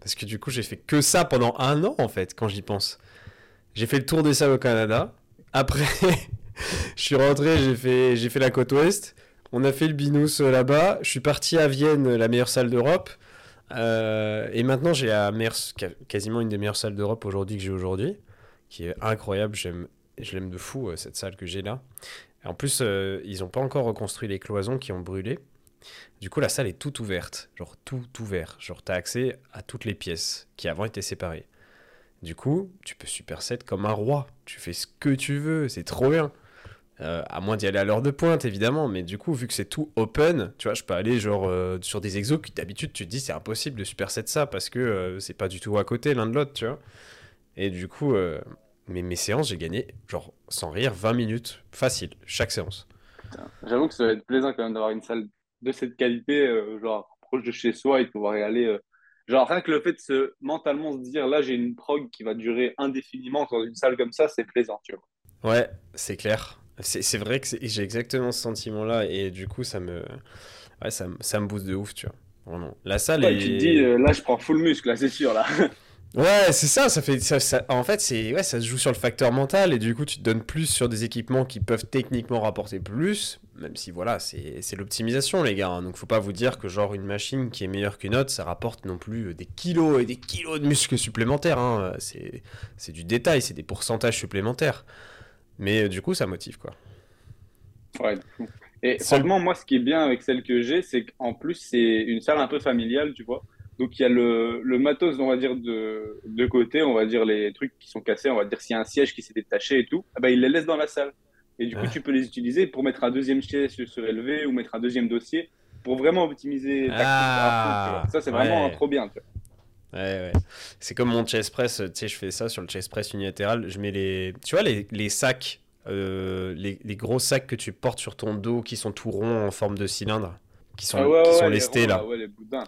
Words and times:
Parce 0.00 0.14
que 0.14 0.24
du 0.24 0.38
coup, 0.38 0.50
j'ai 0.50 0.62
fait 0.62 0.76
que 0.76 1.00
ça 1.00 1.24
pendant 1.24 1.54
un 1.58 1.82
an, 1.84 1.94
en 1.98 2.08
fait, 2.08 2.34
quand 2.34 2.48
j'y 2.48 2.62
pense. 2.62 2.98
J'ai 3.74 3.86
fait 3.86 3.98
le 3.98 4.06
tour 4.06 4.22
des 4.22 4.34
salles 4.34 4.52
au 4.52 4.58
Canada. 4.58 5.12
Après, 5.52 5.84
je 6.96 7.02
suis 7.02 7.14
rentré, 7.14 7.58
j'ai 7.58 7.74
fait, 7.74 8.16
fait 8.16 8.38
la 8.38 8.50
côte 8.50 8.72
ouest. 8.72 9.14
On 9.52 9.64
a 9.64 9.72
fait 9.72 9.86
le 9.88 9.94
Binous 9.94 10.40
euh, 10.40 10.50
là-bas. 10.50 10.98
Je 11.02 11.10
suis 11.10 11.20
parti 11.20 11.56
à 11.58 11.68
Vienne, 11.68 12.14
la 12.14 12.28
meilleure 12.28 12.48
salle 12.48 12.70
d'Europe. 12.70 13.10
Euh, 13.72 14.48
et 14.52 14.62
maintenant, 14.62 14.92
j'ai 14.92 15.08
la 15.08 15.32
quasiment 16.08 16.40
une 16.40 16.48
des 16.48 16.58
meilleures 16.58 16.76
salles 16.76 16.94
d'Europe 16.94 17.24
aujourd'hui 17.24 17.56
que 17.56 17.62
j'ai 17.62 17.70
aujourd'hui, 17.70 18.16
qui 18.68 18.86
est 18.86 18.94
incroyable. 19.00 19.54
J'aime, 19.54 19.88
je 20.18 20.34
l'aime 20.34 20.50
de 20.50 20.58
fou, 20.58 20.90
euh, 20.90 20.96
cette 20.96 21.16
salle 21.16 21.36
que 21.36 21.46
j'ai 21.46 21.62
là. 21.62 21.80
en 22.44 22.54
plus, 22.54 22.80
ils 22.80 23.40
n'ont 23.40 23.48
pas 23.48 23.60
encore 23.60 23.84
reconstruit 23.84 24.28
les 24.28 24.38
cloisons 24.38 24.78
qui 24.78 24.92
ont 24.92 25.00
brûlé. 25.00 25.38
Du 26.20 26.30
coup, 26.30 26.40
la 26.40 26.48
salle 26.48 26.66
est 26.66 26.78
toute 26.78 27.00
ouverte, 27.00 27.50
genre 27.56 27.76
tout 27.84 28.04
ouvert. 28.20 28.56
Genre, 28.58 28.82
tu 28.82 28.90
as 28.92 28.94
accès 28.94 29.38
à 29.52 29.62
toutes 29.62 29.84
les 29.84 29.94
pièces 29.94 30.48
qui 30.56 30.68
avant 30.68 30.84
étaient 30.84 31.02
séparées. 31.02 31.46
Du 32.22 32.34
coup, 32.34 32.70
tu 32.84 32.96
peux 32.96 33.06
superset 33.06 33.58
comme 33.58 33.86
un 33.86 33.92
roi. 33.92 34.26
Tu 34.46 34.58
fais 34.58 34.72
ce 34.72 34.86
que 34.86 35.10
tu 35.10 35.38
veux, 35.38 35.68
c'est 35.68 35.84
trop 35.84 36.10
bien. 36.10 36.32
Euh, 37.02 37.22
à 37.28 37.40
moins 37.40 37.58
d'y 37.58 37.66
aller 37.66 37.78
à 37.78 37.84
l'heure 37.84 38.00
de 38.00 38.10
pointe, 38.10 38.46
évidemment. 38.46 38.88
Mais 38.88 39.02
du 39.02 39.18
coup, 39.18 39.34
vu 39.34 39.46
que 39.46 39.52
c'est 39.52 39.66
tout 39.66 39.92
open, 39.96 40.52
tu 40.56 40.68
vois, 40.68 40.74
je 40.74 40.82
peux 40.82 40.94
aller 40.94 41.18
genre 41.18 41.46
euh, 41.46 41.78
sur 41.82 42.00
des 42.00 42.16
exos 42.16 42.40
qui 42.40 42.52
d'habitude 42.52 42.92
tu 42.92 43.04
te 43.04 43.10
dis 43.10 43.20
c'est 43.20 43.34
impossible 43.34 43.78
de 43.78 43.84
superset 43.84 44.22
ça 44.26 44.46
parce 44.46 44.70
que 44.70 44.78
euh, 44.78 45.20
c'est 45.20 45.34
pas 45.34 45.48
du 45.48 45.60
tout 45.60 45.76
à 45.76 45.84
côté 45.84 46.14
l'un 46.14 46.26
de 46.26 46.34
l'autre, 46.34 46.54
tu 46.54 46.66
vois. 46.66 46.78
Et 47.58 47.70
du 47.70 47.88
coup, 47.88 48.14
mais 48.86 49.00
mes 49.00 49.16
séances, 49.16 49.48
j'ai 49.48 49.56
gagné, 49.56 49.86
genre, 50.08 50.34
sans 50.48 50.70
rire, 50.70 50.92
20 50.92 51.14
minutes, 51.14 51.62
facile, 51.72 52.10
chaque 52.26 52.50
séance. 52.50 52.86
J'avoue 53.66 53.88
que 53.88 53.94
ça 53.94 54.04
va 54.04 54.12
être 54.12 54.26
plaisant 54.26 54.52
quand 54.52 54.64
même 54.64 54.74
d'avoir 54.74 54.90
une 54.90 55.00
salle 55.00 55.26
de 55.62 55.72
cette 55.72 55.96
qualité, 55.96 56.46
genre, 56.82 57.16
proche 57.22 57.44
de 57.44 57.50
chez 57.52 57.72
soi 57.72 58.02
et 58.02 58.04
de 58.04 58.10
pouvoir 58.10 58.36
y 58.36 58.42
aller. 58.42 58.78
Genre, 59.26 59.48
rien 59.48 59.62
que 59.62 59.70
le 59.70 59.80
fait 59.80 59.94
de 59.94 59.98
se, 59.98 60.34
mentalement 60.42 60.92
se 60.92 61.10
dire 61.10 61.26
là, 61.26 61.40
j'ai 61.40 61.54
une 61.54 61.74
prog 61.74 62.10
qui 62.10 62.24
va 62.24 62.34
durer 62.34 62.74
indéfiniment 62.76 63.48
dans 63.50 63.64
une 63.64 63.74
salle 63.74 63.96
comme 63.96 64.12
ça, 64.12 64.28
c'est 64.28 64.44
plaisant, 64.44 64.78
tu 64.84 64.94
vois. 64.94 65.52
Ouais, 65.52 65.70
c'est 65.94 66.18
clair. 66.18 66.60
C'est 66.80 67.18
vrai 67.18 67.40
que 67.40 67.46
j'ai 67.62 67.82
exactement 67.82 68.32
ce 68.32 68.40
sentiment-là 68.40 69.06
et 69.06 69.30
du 69.30 69.48
coup, 69.48 69.64
ça 69.64 69.80
me, 69.80 70.02
ouais, 70.82 70.90
ça, 70.90 71.06
ça, 71.20 71.40
me 71.40 71.46
booste 71.46 71.66
de 71.66 71.74
ouf, 71.74 71.94
tu 71.94 72.06
vois. 72.06 72.14
Vraiment. 72.46 72.76
La 72.84 72.98
salle 72.98 73.24
est... 73.24 73.38
Tu 73.38 73.48
te 73.48 73.56
dis, 73.56 73.78
euh, 73.78 73.98
là, 73.98 74.12
je 74.12 74.20
prends 74.20 74.36
full 74.36 74.58
muscle, 74.58 74.88
là, 74.88 74.96
c'est 74.96 75.08
sûr, 75.08 75.32
là. 75.32 75.46
ouais, 76.14 76.52
c'est 76.52 76.66
ça, 76.66 76.88
ça 76.90 77.00
fait, 77.00 77.18
ça, 77.18 77.64
en 77.70 77.82
fait, 77.82 78.00
c'est, 78.00 78.34
ouais, 78.34 78.42
ça 78.42 78.60
se 78.60 78.66
joue 78.66 78.76
sur 78.76 78.92
le 78.92 78.96
facteur 78.96 79.32
mental 79.32 79.72
et 79.72 79.78
du 79.78 79.94
coup, 79.94 80.04
tu 80.04 80.18
te 80.18 80.22
donnes 80.22 80.42
plus 80.42 80.66
sur 80.66 80.88
des 80.90 81.02
équipements 81.02 81.46
qui 81.46 81.60
peuvent 81.60 81.86
techniquement 81.86 82.40
rapporter 82.40 82.78
plus, 82.78 83.40
même 83.58 83.74
si, 83.74 83.90
voilà, 83.90 84.18
c'est 84.18 84.76
l'optimisation, 84.76 85.42
les 85.42 85.54
gars. 85.54 85.70
Hein. 85.70 85.82
donc, 85.82 85.96
faut 85.96 86.06
pas 86.06 86.18
vous 86.18 86.32
dire 86.32 86.58
que, 86.58 86.68
genre, 86.68 86.92
une 86.92 87.04
machine 87.04 87.50
qui 87.50 87.64
est 87.64 87.68
meilleure 87.68 87.96
qu'une 87.96 88.14
autre, 88.14 88.30
ça 88.30 88.44
rapporte 88.44 88.84
non 88.84 88.98
plus 88.98 89.34
des 89.34 89.46
kilos 89.46 90.02
et 90.02 90.04
des 90.04 90.16
kilos 90.16 90.60
de 90.60 90.66
muscles 90.66 90.98
supplémentaires. 90.98 91.58
Hein. 91.58 91.94
C'est 91.98 92.92
du 92.92 93.02
détail, 93.02 93.40
c'est 93.40 93.54
des 93.54 93.62
pourcentages 93.62 94.18
supplémentaires. 94.18 94.84
Mais 95.58 95.84
euh, 95.84 95.88
du 95.88 96.02
coup, 96.02 96.14
ça 96.14 96.26
motive, 96.26 96.58
quoi. 96.58 96.72
Ouais, 98.00 98.16
Et 98.82 98.98
franchement, 98.98 99.38
moi, 99.38 99.54
ce 99.54 99.64
qui 99.64 99.76
est 99.76 99.80
bien 99.80 100.00
avec 100.00 100.22
celle 100.22 100.42
que 100.42 100.60
j'ai, 100.60 100.82
c'est 100.82 101.04
qu'en 101.04 101.32
plus, 101.32 101.54
c'est 101.54 102.02
une 102.02 102.20
salle 102.20 102.38
un 102.38 102.48
peu 102.48 102.58
familiale, 102.58 103.14
tu 103.14 103.24
vois. 103.24 103.42
Donc, 103.78 103.98
il 103.98 104.02
y 104.02 104.04
a 104.04 104.08
le, 104.08 104.62
le, 104.62 104.78
matos, 104.78 105.18
on 105.18 105.26
va 105.26 105.36
dire, 105.36 105.54
de, 105.54 106.20
de 106.24 106.46
côté, 106.46 106.82
on 106.82 106.94
va 106.94 107.06
dire 107.06 107.24
les 107.24 107.52
trucs 107.52 107.78
qui 107.78 107.90
sont 107.90 108.00
cassés, 108.00 108.30
on 108.30 108.36
va 108.36 108.44
dire 108.44 108.60
s'il 108.60 108.74
y 108.74 108.76
a 108.76 108.80
un 108.80 108.84
siège 108.84 109.14
qui 109.14 109.22
s'est 109.22 109.34
détaché 109.34 109.80
et 109.80 109.86
tout, 109.86 110.04
eh 110.18 110.20
ben, 110.20 110.28
il 110.28 110.40
les 110.40 110.48
laisse 110.48 110.66
dans 110.66 110.76
la 110.76 110.86
salle. 110.86 111.12
Et 111.58 111.66
du 111.66 111.76
coup, 111.76 111.86
tu 111.90 112.00
peux 112.02 112.10
les 112.10 112.26
utiliser 112.26 112.66
pour 112.66 112.82
mettre 112.82 113.02
un 113.04 113.10
deuxième 113.10 113.40
siège 113.40 113.82
surélevé 113.86 114.44
ou 114.44 114.52
mettre 114.52 114.74
un 114.74 114.80
deuxième 114.80 115.08
dossier 115.08 115.48
pour 115.82 115.96
vraiment 115.96 116.24
optimiser 116.24 116.88
ah, 116.90 118.02
Ça, 118.10 118.20
c'est 118.20 118.30
vraiment 118.30 118.68
trop 118.70 118.88
bien. 118.88 119.08
Tu 119.08 119.14
vois. 119.14 119.22
Ouais, 119.96 120.30
ouais. 120.32 120.40
C'est 120.78 120.94
comme 120.94 121.08
mon 121.08 121.24
chest 121.24 121.52
press, 121.52 121.76
tu 121.76 121.90
sais, 121.94 122.08
je 122.08 122.16
fais 122.16 122.30
ça 122.30 122.48
sur 122.48 122.62
le 122.62 122.68
chest 122.68 122.90
press 122.90 123.12
unilatéral. 123.14 123.68
Je 123.68 123.78
mets 123.78 123.90
les. 123.90 124.34
Tu 124.44 124.54
vois, 124.54 124.62
les, 124.62 124.86
les 124.90 125.08
sacs, 125.08 125.60
euh, 125.86 126.54
les, 126.54 126.78
les, 126.84 126.96
gros 126.96 127.18
sacs 127.18 127.46
que 127.46 127.56
tu 127.56 127.72
portes 127.72 127.98
sur 127.98 128.14
ton 128.16 128.34
dos 128.34 128.60
qui 128.60 128.76
sont 128.76 128.92
tout 128.92 129.10
ronds 129.10 129.46
en 129.46 129.50
forme 129.50 129.78
de 129.78 129.86
cylindre, 129.86 130.38
qui 130.76 130.86
sont, 130.86 130.98
ah 130.98 131.22
qui 131.24 131.38
sont 131.38 131.48
lestés 131.48 131.86
là. 131.86 132.04
les 132.16 132.26
boudins. 132.26 132.64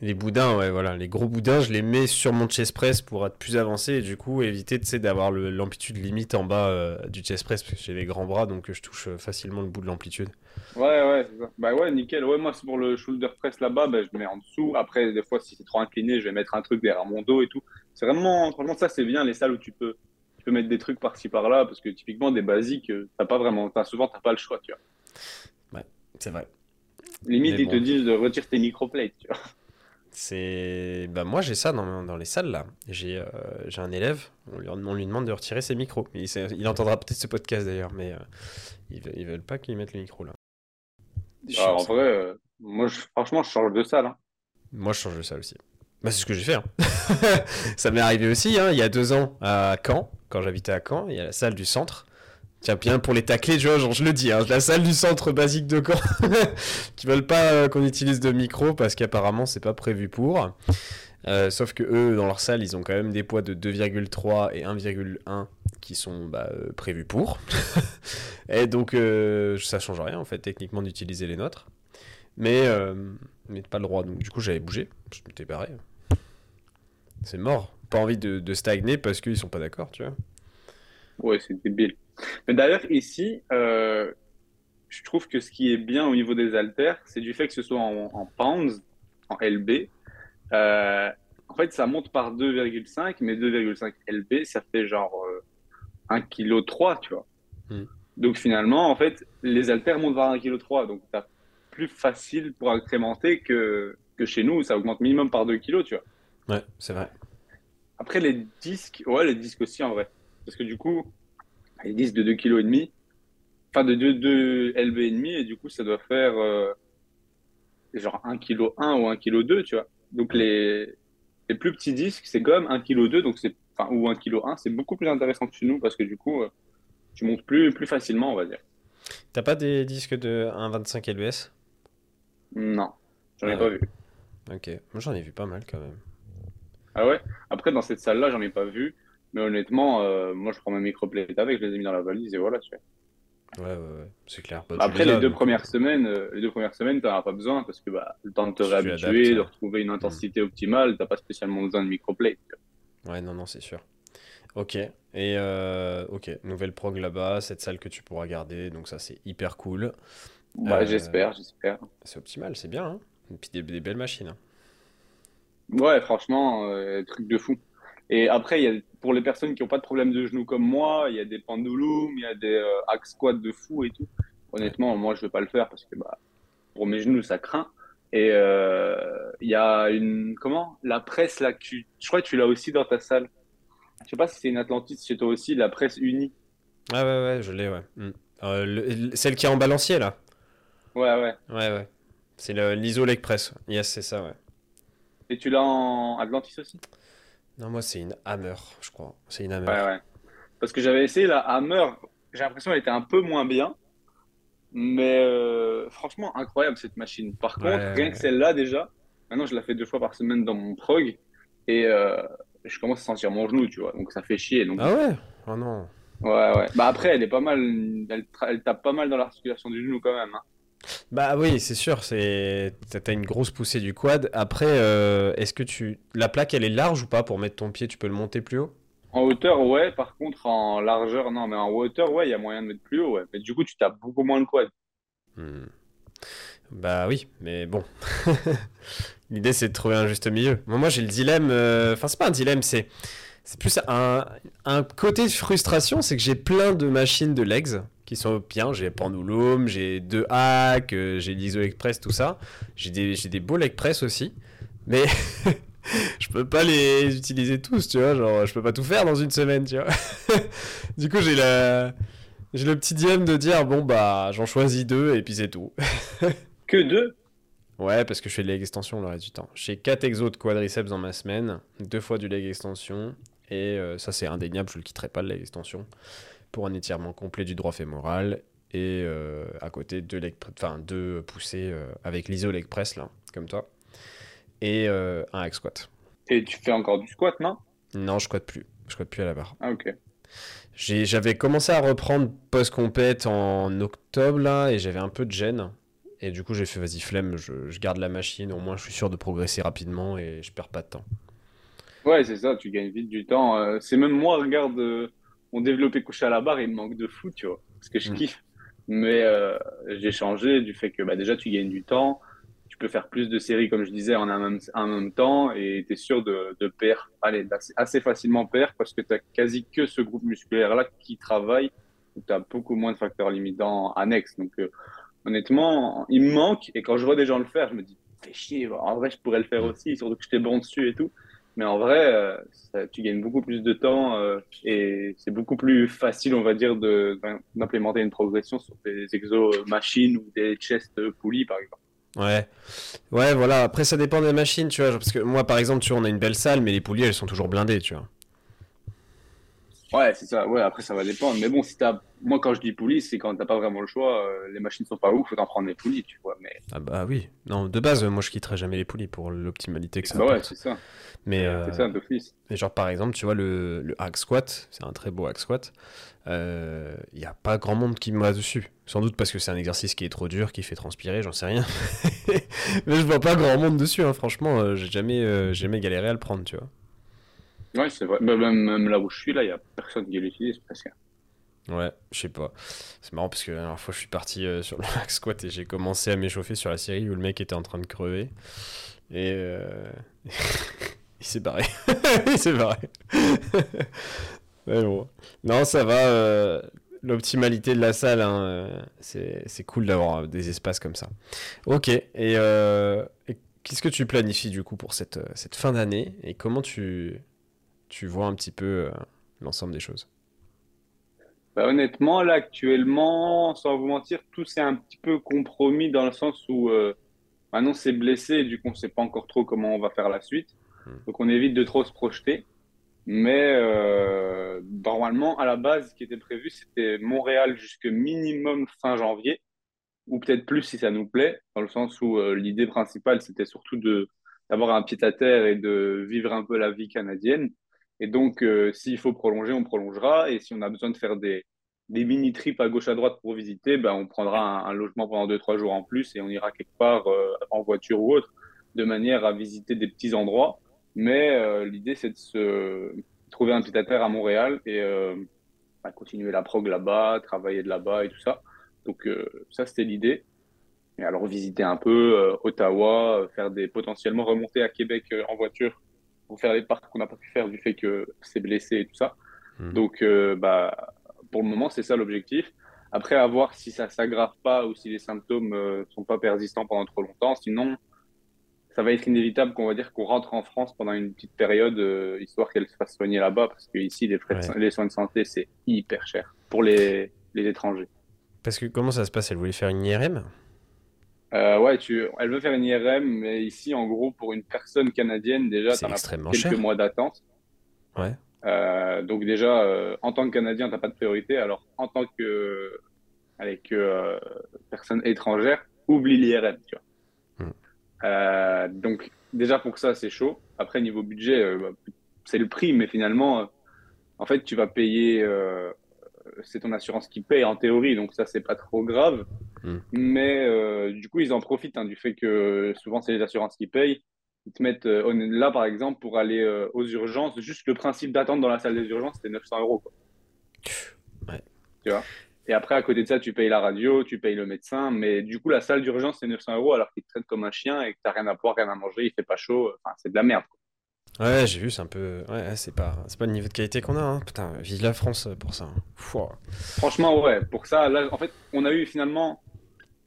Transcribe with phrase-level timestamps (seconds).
[0.00, 0.96] Les boudins, ouais, voilà.
[0.96, 4.02] Les gros boudins, je les mets sur mon chest press pour être plus avancé et
[4.02, 7.94] du coup éviter d'avoir l'amplitude limite en bas euh, du chest press parce que j'ai
[7.94, 10.30] les grands bras donc je touche euh, facilement le bout de l'amplitude.
[10.76, 11.28] Ouais, ouais.
[11.58, 12.24] Bah ouais, nickel.
[12.24, 14.74] Ouais, moi, c'est pour le shoulder press là-bas, bah, je mets en dessous.
[14.76, 17.42] Après, des fois, si c'est trop incliné, je vais mettre un truc derrière mon dos
[17.42, 17.62] et tout.
[17.94, 19.96] C'est vraiment, franchement, ça, c'est bien les salles où tu peux,
[20.38, 23.38] tu peux mettre des trucs par-ci par-là parce que typiquement, des basiques, euh, t'as pas
[23.38, 25.80] vraiment, as, souvent, t'as pas le choix, tu vois.
[25.80, 25.86] Ouais,
[26.18, 26.46] c'est vrai.
[27.26, 29.36] Limite, ils te disent de retirer tes microplates, tu vois.
[30.10, 31.08] C'est.
[31.10, 32.66] Bah, moi, j'ai ça dans, dans, les salles là.
[32.86, 33.24] J'ai euh,
[33.66, 36.06] j'ai un élève, on lui, on lui, demande de retirer ses micros.
[36.14, 36.26] Il,
[36.58, 38.18] il entendra peut-être ce podcast d'ailleurs, mais euh,
[38.90, 40.34] ils, ils, veulent pas qu'il mette le micro là.
[41.58, 44.06] Ah, en vrai, euh, moi, franchement, je change de salle.
[44.06, 44.16] Hein.
[44.72, 45.56] Moi, je change de salle aussi.
[46.02, 46.54] Bah, c'est ce que j'ai fait.
[46.54, 46.64] Hein.
[47.76, 50.80] ça m'est arrivé aussi hein, il y a deux ans à Caen, quand j'habitais à
[50.86, 51.06] Caen.
[51.08, 52.06] Il y a la salle du centre.
[52.60, 54.92] Tiens, bien pour les tacler, tu vois, genre, je le dis, hein, la salle du
[54.92, 56.00] centre basique de Caen,
[56.96, 60.52] qui veulent pas euh, qu'on utilise de micro parce qu'apparemment c'est pas prévu pour.
[61.28, 64.50] Euh, sauf que eux, dans leur salle, ils ont quand même des poids de 2,3
[64.54, 65.46] et 1,1
[65.80, 67.38] qui sont bah, euh, prévus pour.
[68.48, 68.96] et donc,
[69.60, 71.68] ça change rien en fait, techniquement, d'utiliser les nôtres.
[72.36, 72.66] Mais,
[73.48, 74.02] mais pas le droit.
[74.02, 75.68] Donc, du coup, j'avais bougé, je m'étais barré.
[77.22, 77.76] C'est mort.
[77.90, 80.14] Pas envie de, de stagner parce qu'ils sont pas d'accord, tu vois.
[81.18, 81.94] Ouais, c'est débile.
[82.46, 84.12] Mais d'ailleurs, ici, euh,
[84.88, 87.54] je trouve que ce qui est bien au niveau des haltères, c'est du fait que
[87.54, 88.82] ce soit en, pounds,
[89.28, 89.88] en LB.
[90.52, 91.10] Euh,
[91.48, 95.26] en fait, ça monte par 2,5, mais 2,5 LB, ça fait genre
[96.10, 97.26] 1,3 kg, tu vois.
[97.70, 97.84] Hmm.
[98.16, 100.88] Donc finalement, en fait, les haltères montent vers 1,3 kg.
[100.88, 101.20] Donc, tu
[101.70, 105.94] plus facile pour incrémenter que, que chez nous, ça augmente minimum par 2 kg, tu
[105.94, 106.56] vois.
[106.56, 107.10] Ouais, c'est vrai.
[107.98, 110.08] Après, les disques, ouais, les disques aussi en vrai.
[110.44, 111.04] Parce que du coup,
[111.84, 112.92] les disques de 2 kg et demi,
[113.70, 116.72] enfin de 2, 2 LB et demi, et du coup, ça doit faire euh,
[117.94, 119.86] genre 1 kg 1 ou 1 kg 2, tu vois.
[120.12, 120.94] Donc les,
[121.48, 124.14] les plus petits disques, c'est quand même 1 kg 2, donc c'est, enfin, ou 1
[124.16, 126.48] kg 1, c'est beaucoup plus intéressant que chez nous parce que du coup, euh,
[127.14, 128.58] tu montes plus, plus facilement, on va dire.
[129.32, 131.52] T'as pas des disques de 1,25 LBS
[132.54, 132.92] Non,
[133.40, 133.80] j'en ai ah pas vu.
[134.52, 135.96] Ok, moi j'en ai vu pas mal quand même.
[136.94, 137.20] Ah ouais?
[137.48, 138.94] Après, dans cette salle-là, j'en ai pas vu.
[139.32, 142.02] Mais honnêtement, euh, moi je prends ma microplate avec, je les ai mis dans la
[142.02, 142.80] valise et voilà, tu vois.
[143.58, 144.64] Ouais, ouais, ouais, c'est clair.
[144.68, 147.32] Bah, Après, les, deux premières semaines, euh, les deux premières semaines, tu n'en as pas
[147.32, 150.44] besoin parce que bah, le temps de te réhabituer, de retrouver une intensité mm.
[150.44, 152.38] optimale, tu n'as pas spécialement besoin de microplate.
[153.06, 153.80] Ouais, non, non, c'est sûr.
[154.54, 158.98] Ok, et euh, ok, nouvelle prog là-bas, cette salle que tu pourras garder, donc ça
[158.98, 159.92] c'est hyper cool.
[160.54, 161.78] Bah, j'espère, j'espère.
[162.02, 163.00] C'est optimal, c'est bien, hein
[163.32, 164.28] et puis des, belles machines.
[164.28, 164.36] Hein.
[165.70, 166.70] Ouais, franchement,
[167.06, 167.56] truc de fou.
[168.10, 170.44] Et après, il y a, pour les personnes qui n'ont pas de problème de genoux
[170.44, 173.52] comme moi, il y a des pendulums, il y a des euh, axe squats de
[173.52, 174.06] fou et tout.
[174.52, 176.18] Honnêtement, moi, je ne vais pas le faire parce que bah,
[176.74, 177.68] pour mes genoux, ça craint.
[178.12, 178.96] Et euh,
[179.40, 180.36] il y a une.
[180.36, 180.78] Comment?
[180.82, 183.28] La presse, là, tu, je crois que tu l'as aussi dans ta salle.
[184.04, 186.32] Je sais pas si c'est une Atlantis chez toi aussi, la presse unie.
[186.92, 187.82] Ah ouais, ouais, je l'ai, ouais.
[187.96, 188.10] Hmm.
[188.44, 190.16] Euh, celle qui est en balancier, là
[190.94, 191.34] Ouais, ouais.
[191.48, 191.88] Ouais, ouais.
[192.36, 193.54] C'est l'ISO Leg Press.
[193.68, 194.34] Yes, c'est ça, ouais.
[195.30, 196.78] Et tu l'as en Atlantis aussi?
[197.58, 199.14] Non, moi, c'est une Hammer, je crois.
[199.28, 199.66] C'est une Hammer.
[199.66, 200.00] Ouais, ouais.
[200.60, 201.86] Parce que j'avais essayé la Hammer.
[202.32, 203.74] J'ai l'impression qu'elle était un peu moins bien.
[204.72, 207.36] Mais euh, franchement, incroyable cette machine.
[207.36, 208.88] Par contre, rien que celle-là déjà,
[209.28, 211.18] maintenant je la fais deux fois par semaine dans mon prog.
[211.68, 212.22] Et euh,
[212.64, 213.92] je commence à sentir mon genou, tu vois.
[213.92, 214.64] Donc ça fait chier.
[214.64, 214.78] Donc...
[214.80, 215.16] Ah ouais?
[215.46, 215.86] Oh non.
[216.22, 216.66] Ouais, ouais.
[216.74, 217.58] Bah après, elle est pas mal.
[218.08, 220.34] Elle, elle tape pas mal dans l'articulation du genou quand même.
[220.34, 220.40] Hein.
[221.10, 224.30] Bah oui, c'est sûr, c'est t'as une grosse poussée du quad.
[224.32, 227.70] Après, euh, est-ce que tu la plaque elle est large ou pas pour mettre ton
[227.70, 227.88] pied?
[227.88, 228.74] Tu peux le monter plus haut?
[229.12, 229.92] En hauteur, ouais.
[229.92, 231.46] Par contre, en largeur, non.
[231.46, 233.16] Mais en hauteur, ouais, il y a moyen de mettre plus haut.
[233.16, 233.22] Ouais.
[233.32, 234.68] Mais du coup, tu tapes beaucoup moins le quad.
[235.36, 235.66] Hmm.
[236.70, 237.84] Bah oui, mais bon.
[239.30, 240.58] L'idée c'est de trouver un juste milieu.
[240.66, 241.48] moi j'ai le dilemme.
[241.50, 242.88] Euh, enfin, c'est pas un dilemme, c'est
[243.44, 244.24] c'est plus un,
[244.64, 248.72] un côté de frustration, c'est que j'ai plein de machines de legs qui sont bien.
[248.72, 252.38] J'ai Pendulum, j'ai deux hacks, euh, j'ai l'ISO Express, tout ça.
[252.76, 254.32] J'ai des, des beaux leg press aussi.
[254.86, 255.04] Mais
[256.18, 258.14] je peux pas les utiliser tous, tu vois.
[258.14, 259.86] Genre, je peux pas tout faire dans une semaine, tu vois.
[260.98, 261.94] du coup, j'ai la...
[262.54, 265.72] j'ai le petit dilemme de dire, bon, bah, j'en choisis deux et puis c'est tout.
[266.66, 267.16] que deux?
[267.78, 269.48] Ouais, parce que je fais de leg extension le reste du temps.
[269.54, 273.14] J'ai 4 exos de quadriceps dans ma semaine, deux fois du leg extension,
[273.52, 275.86] et euh, ça c'est indéniable, je le quitterai pas le leg extension
[276.52, 278.40] pour un étirement complet du droit fémoral
[278.72, 280.20] et euh, à côté deux,
[280.58, 283.68] enfin, deux poussées euh, avec l'iso leg press, là, comme toi,
[284.62, 285.90] et un hack squat.
[286.28, 287.58] Et tu fais encore du squat, non?
[287.94, 288.64] Non, je squatte plus.
[288.86, 289.54] Je squatte plus à la barre.
[289.60, 289.94] Ah, ok.
[290.74, 295.70] J'avais commencé à reprendre post-compète en octobre, là, et j'avais un peu de gêne.
[296.22, 298.84] Et du coup, j'ai fait, vas-y, flemme, je, je, garde la machine, au moins je
[298.84, 301.04] suis sûr de progresser rapidement et je perds pas de temps.
[302.04, 303.80] Ouais, c'est ça, tu gagnes vite du temps.
[303.80, 305.10] c'est même moi, regarde
[305.52, 307.98] mon développé couché à la barre, il me manque de fou, tu vois, parce que
[307.98, 308.14] je mm.
[308.14, 308.42] kiffe.
[308.88, 312.20] Mais euh, j'ai changé du fait que bah, déjà, tu gagnes du temps,
[312.68, 315.52] tu peux faire plus de séries, comme je disais, en un même, en même temps,
[315.52, 319.64] et tu es sûr de, de perdre, allez, assez facilement perdre, parce que tu quasi
[319.64, 321.70] que ce groupe musculaire-là qui travaille,
[322.16, 324.36] où tu as beaucoup moins de facteurs limitants annexes.
[324.36, 324.70] Donc, euh,
[325.24, 327.96] honnêtement, il me manque, et quand je vois des gens le faire, je me dis,
[328.24, 329.68] fais chier, en vrai, je pourrais le faire mm.
[329.68, 331.12] aussi, surtout que j'étais bon dessus et tout.
[331.56, 335.88] Mais en vrai, euh, tu gagnes beaucoup plus de temps euh, et c'est beaucoup plus
[335.88, 336.76] facile, on va dire,
[337.54, 341.82] d'implémenter une progression sur des exos machines ou des chest poulies, par exemple.
[342.16, 342.46] Ouais,
[343.10, 343.62] ouais, voilà.
[343.62, 344.92] Après, ça dépend des machines, tu vois.
[344.92, 347.04] Parce que moi, par exemple, tu vois, on a une belle salle, mais les poulies,
[347.04, 348.06] elles sont toujours blindées, tu vois.
[349.92, 350.46] Ouais, c'est ça.
[350.46, 351.36] Ouais, après, ça va dépendre.
[351.40, 352.00] Mais bon, si t'as.
[352.22, 354.24] Moi, quand je dis poulies, c'est quand t'as pas vraiment le choix.
[354.26, 356.36] Euh, les machines sont pas ouf, faut t'en prendre les poulies, tu vois.
[356.40, 356.60] Mais...
[356.70, 357.28] Ah bah oui.
[357.46, 360.42] Non, de base, moi, je quitterai jamais les poulies pour l'optimalité que ça bah ouais,
[360.42, 360.78] c'est ça.
[361.26, 362.34] Mais, euh, c'est ça, d'office.
[362.48, 365.38] Mais genre, par exemple, tu vois, le, le hack squat, c'est un très beau hack
[365.38, 365.72] squat.
[366.26, 368.70] Il euh, n'y a pas grand monde qui me va dessus.
[368.86, 371.32] Sans doute parce que c'est un exercice qui est trop dur, qui fait transpirer, j'en
[371.32, 371.64] sais rien.
[372.28, 374.12] mais je vois pas grand monde dessus, hein.
[374.12, 374.76] franchement.
[374.76, 376.68] j'ai jamais, jamais galéré à le prendre, tu vois.
[377.74, 378.18] Ouais, c'est vrai.
[378.20, 380.88] Bah, même, là où je suis, là, il n'y a personne qui l'utilise presque.
[381.68, 382.52] Ouais, je sais pas.
[383.00, 385.44] C'est marrant parce que la dernière fois, je suis parti euh, sur le max squat
[385.44, 387.86] et j'ai commencé à m'échauffer sur la série où le mec était en train de
[387.86, 388.30] crever.
[389.10, 389.90] Et euh,
[391.20, 391.62] il s'est barré.
[392.26, 392.78] il s'est barré.
[394.66, 395.08] Mais bon.
[395.44, 396.06] Non, ça va.
[396.08, 396.62] euh,
[397.04, 401.08] L'optimalité de la salle, hein, euh, c'est cool d'avoir des espaces comme ça.
[401.66, 401.88] Ok.
[401.88, 402.02] Et,
[402.34, 406.14] et qu'est-ce que tu planifies du coup pour cette, cette fin d'année?
[406.22, 407.20] Et comment tu,
[407.92, 408.90] tu vois un petit peu euh,
[409.42, 410.08] l'ensemble des choses?
[411.54, 416.12] Bah, honnêtement, là, actuellement, sans vous mentir, tout s'est un petit peu compromis dans le
[416.12, 416.94] sens où euh,
[417.52, 419.90] maintenant c'est blessé et du coup, on ne sait pas encore trop comment on va
[419.90, 420.56] faire la suite.
[420.86, 421.04] Hmm.
[421.06, 422.46] Donc, on évite de trop se projeter.
[423.04, 428.96] Mais euh, normalement, à la base, ce qui était prévu, c'était Montréal jusque minimum fin
[428.96, 429.42] janvier,
[430.06, 433.44] ou peut-être plus si ça nous plaît, dans le sens où euh, l'idée principale, c'était
[433.44, 434.08] surtout de
[434.50, 437.50] d'avoir un pied à terre et de vivre un peu la vie canadienne.
[438.02, 440.28] Et donc, euh, s'il faut prolonger, on prolongera.
[440.28, 441.44] Et si on a besoin de faire des,
[441.88, 445.56] mini-trips à gauche à droite pour visiter, ben, on prendra un, logement pendant deux, trois
[445.56, 448.34] jours en plus et on ira quelque part euh, en voiture ou autre,
[448.74, 450.58] de manière à visiter des petits endroits.
[450.96, 452.92] Mais euh, l'idée, c'est de se
[453.30, 454.82] trouver un pied à terre à Montréal et
[455.94, 458.42] continuer la prog là-bas, travailler de là-bas et tout ça.
[458.84, 459.08] Donc,
[459.50, 460.24] ça, c'était l'idée.
[460.98, 465.80] Et alors, visiter un peu Ottawa, faire des potentiellement remonter à Québec en voiture
[466.32, 468.86] pour faire les parcs qu'on n'a pas pu faire du fait que c'est blessé et
[468.86, 469.14] tout ça.
[469.58, 469.74] Hmm.
[469.74, 470.94] Donc, euh, bah,
[471.30, 472.50] pour le moment, c'est ça l'objectif.
[472.90, 476.64] Après, à voir si ça s'aggrave pas ou si les symptômes euh, sont pas persistants
[476.64, 477.34] pendant trop longtemps.
[477.34, 477.76] Sinon,
[478.74, 481.78] ça va être inévitable qu'on va dire qu'on rentre en France pendant une petite période,
[481.78, 484.58] euh, histoire qu'elle se fasse soigner là-bas, parce que ici, les frais Ouais.
[484.58, 487.88] les soins de santé, c'est hyper cher pour les, les étrangers.
[488.42, 489.30] Parce que comment ça se passe?
[489.30, 490.24] Elle voulait faire une IRM?
[491.34, 494.92] Euh, ouais, tu, elle veut faire une IRM, mais ici, en gros, pour une personne
[494.92, 496.58] canadienne, déjà, tu as quelques cher.
[496.58, 497.22] mois d'attente.
[497.96, 498.14] Ouais.
[498.44, 501.38] Euh, donc déjà, euh, en tant que Canadien, t'as pas de priorité.
[501.38, 502.78] Alors, en tant que,
[503.38, 503.74] avec
[504.70, 507.46] personne étrangère, oublie l'IRM, tu vois.
[507.46, 508.80] Hmm.
[508.80, 510.38] Donc déjà pour ça, c'est chaud.
[510.58, 511.70] Après, niveau budget, bah,
[512.24, 513.48] c'est le prix, mais finalement,
[514.18, 515.26] en fait, tu vas payer.
[516.26, 519.24] Euh, c'est ton assurance qui paye en théorie, donc ça, c'est pas trop grave.
[519.62, 519.78] Hmm.
[519.92, 523.56] Mais euh, du coup, ils en profitent hein, du fait que souvent, c'est les assurances
[523.56, 524.02] qui payent.
[524.46, 528.12] Ils te mettent euh, là, par exemple, pour aller euh, aux urgences, juste le principe
[528.12, 529.78] d'attente dans la salle des urgences, c'était 900 euros.
[529.78, 529.92] Quoi,
[531.28, 531.40] Ouais.
[531.84, 532.02] tu vois?
[532.48, 535.22] Et après, à côté de ça, tu payes la radio, tu payes le médecin, mais
[535.22, 537.82] du coup, la salle d'urgence, c'est 900 euros alors qu'il te traite comme un chien
[537.82, 539.72] et que t'as rien à boire, rien à manger, il fait pas chaud.
[539.84, 540.42] Enfin, c'est de la merde.
[540.50, 540.58] quoi.
[541.20, 542.24] Ouais, j'ai vu, c'est un peu.
[542.28, 544.20] Ouais, c'est pas, c'est pas le niveau de qualité qu'on a, hein.
[544.26, 545.64] Putain, vive la France pour ça.
[545.64, 545.74] hein.
[545.94, 546.38] Fouah.
[546.78, 549.40] Franchement, ouais, pour ça, là, en fait, on a eu finalement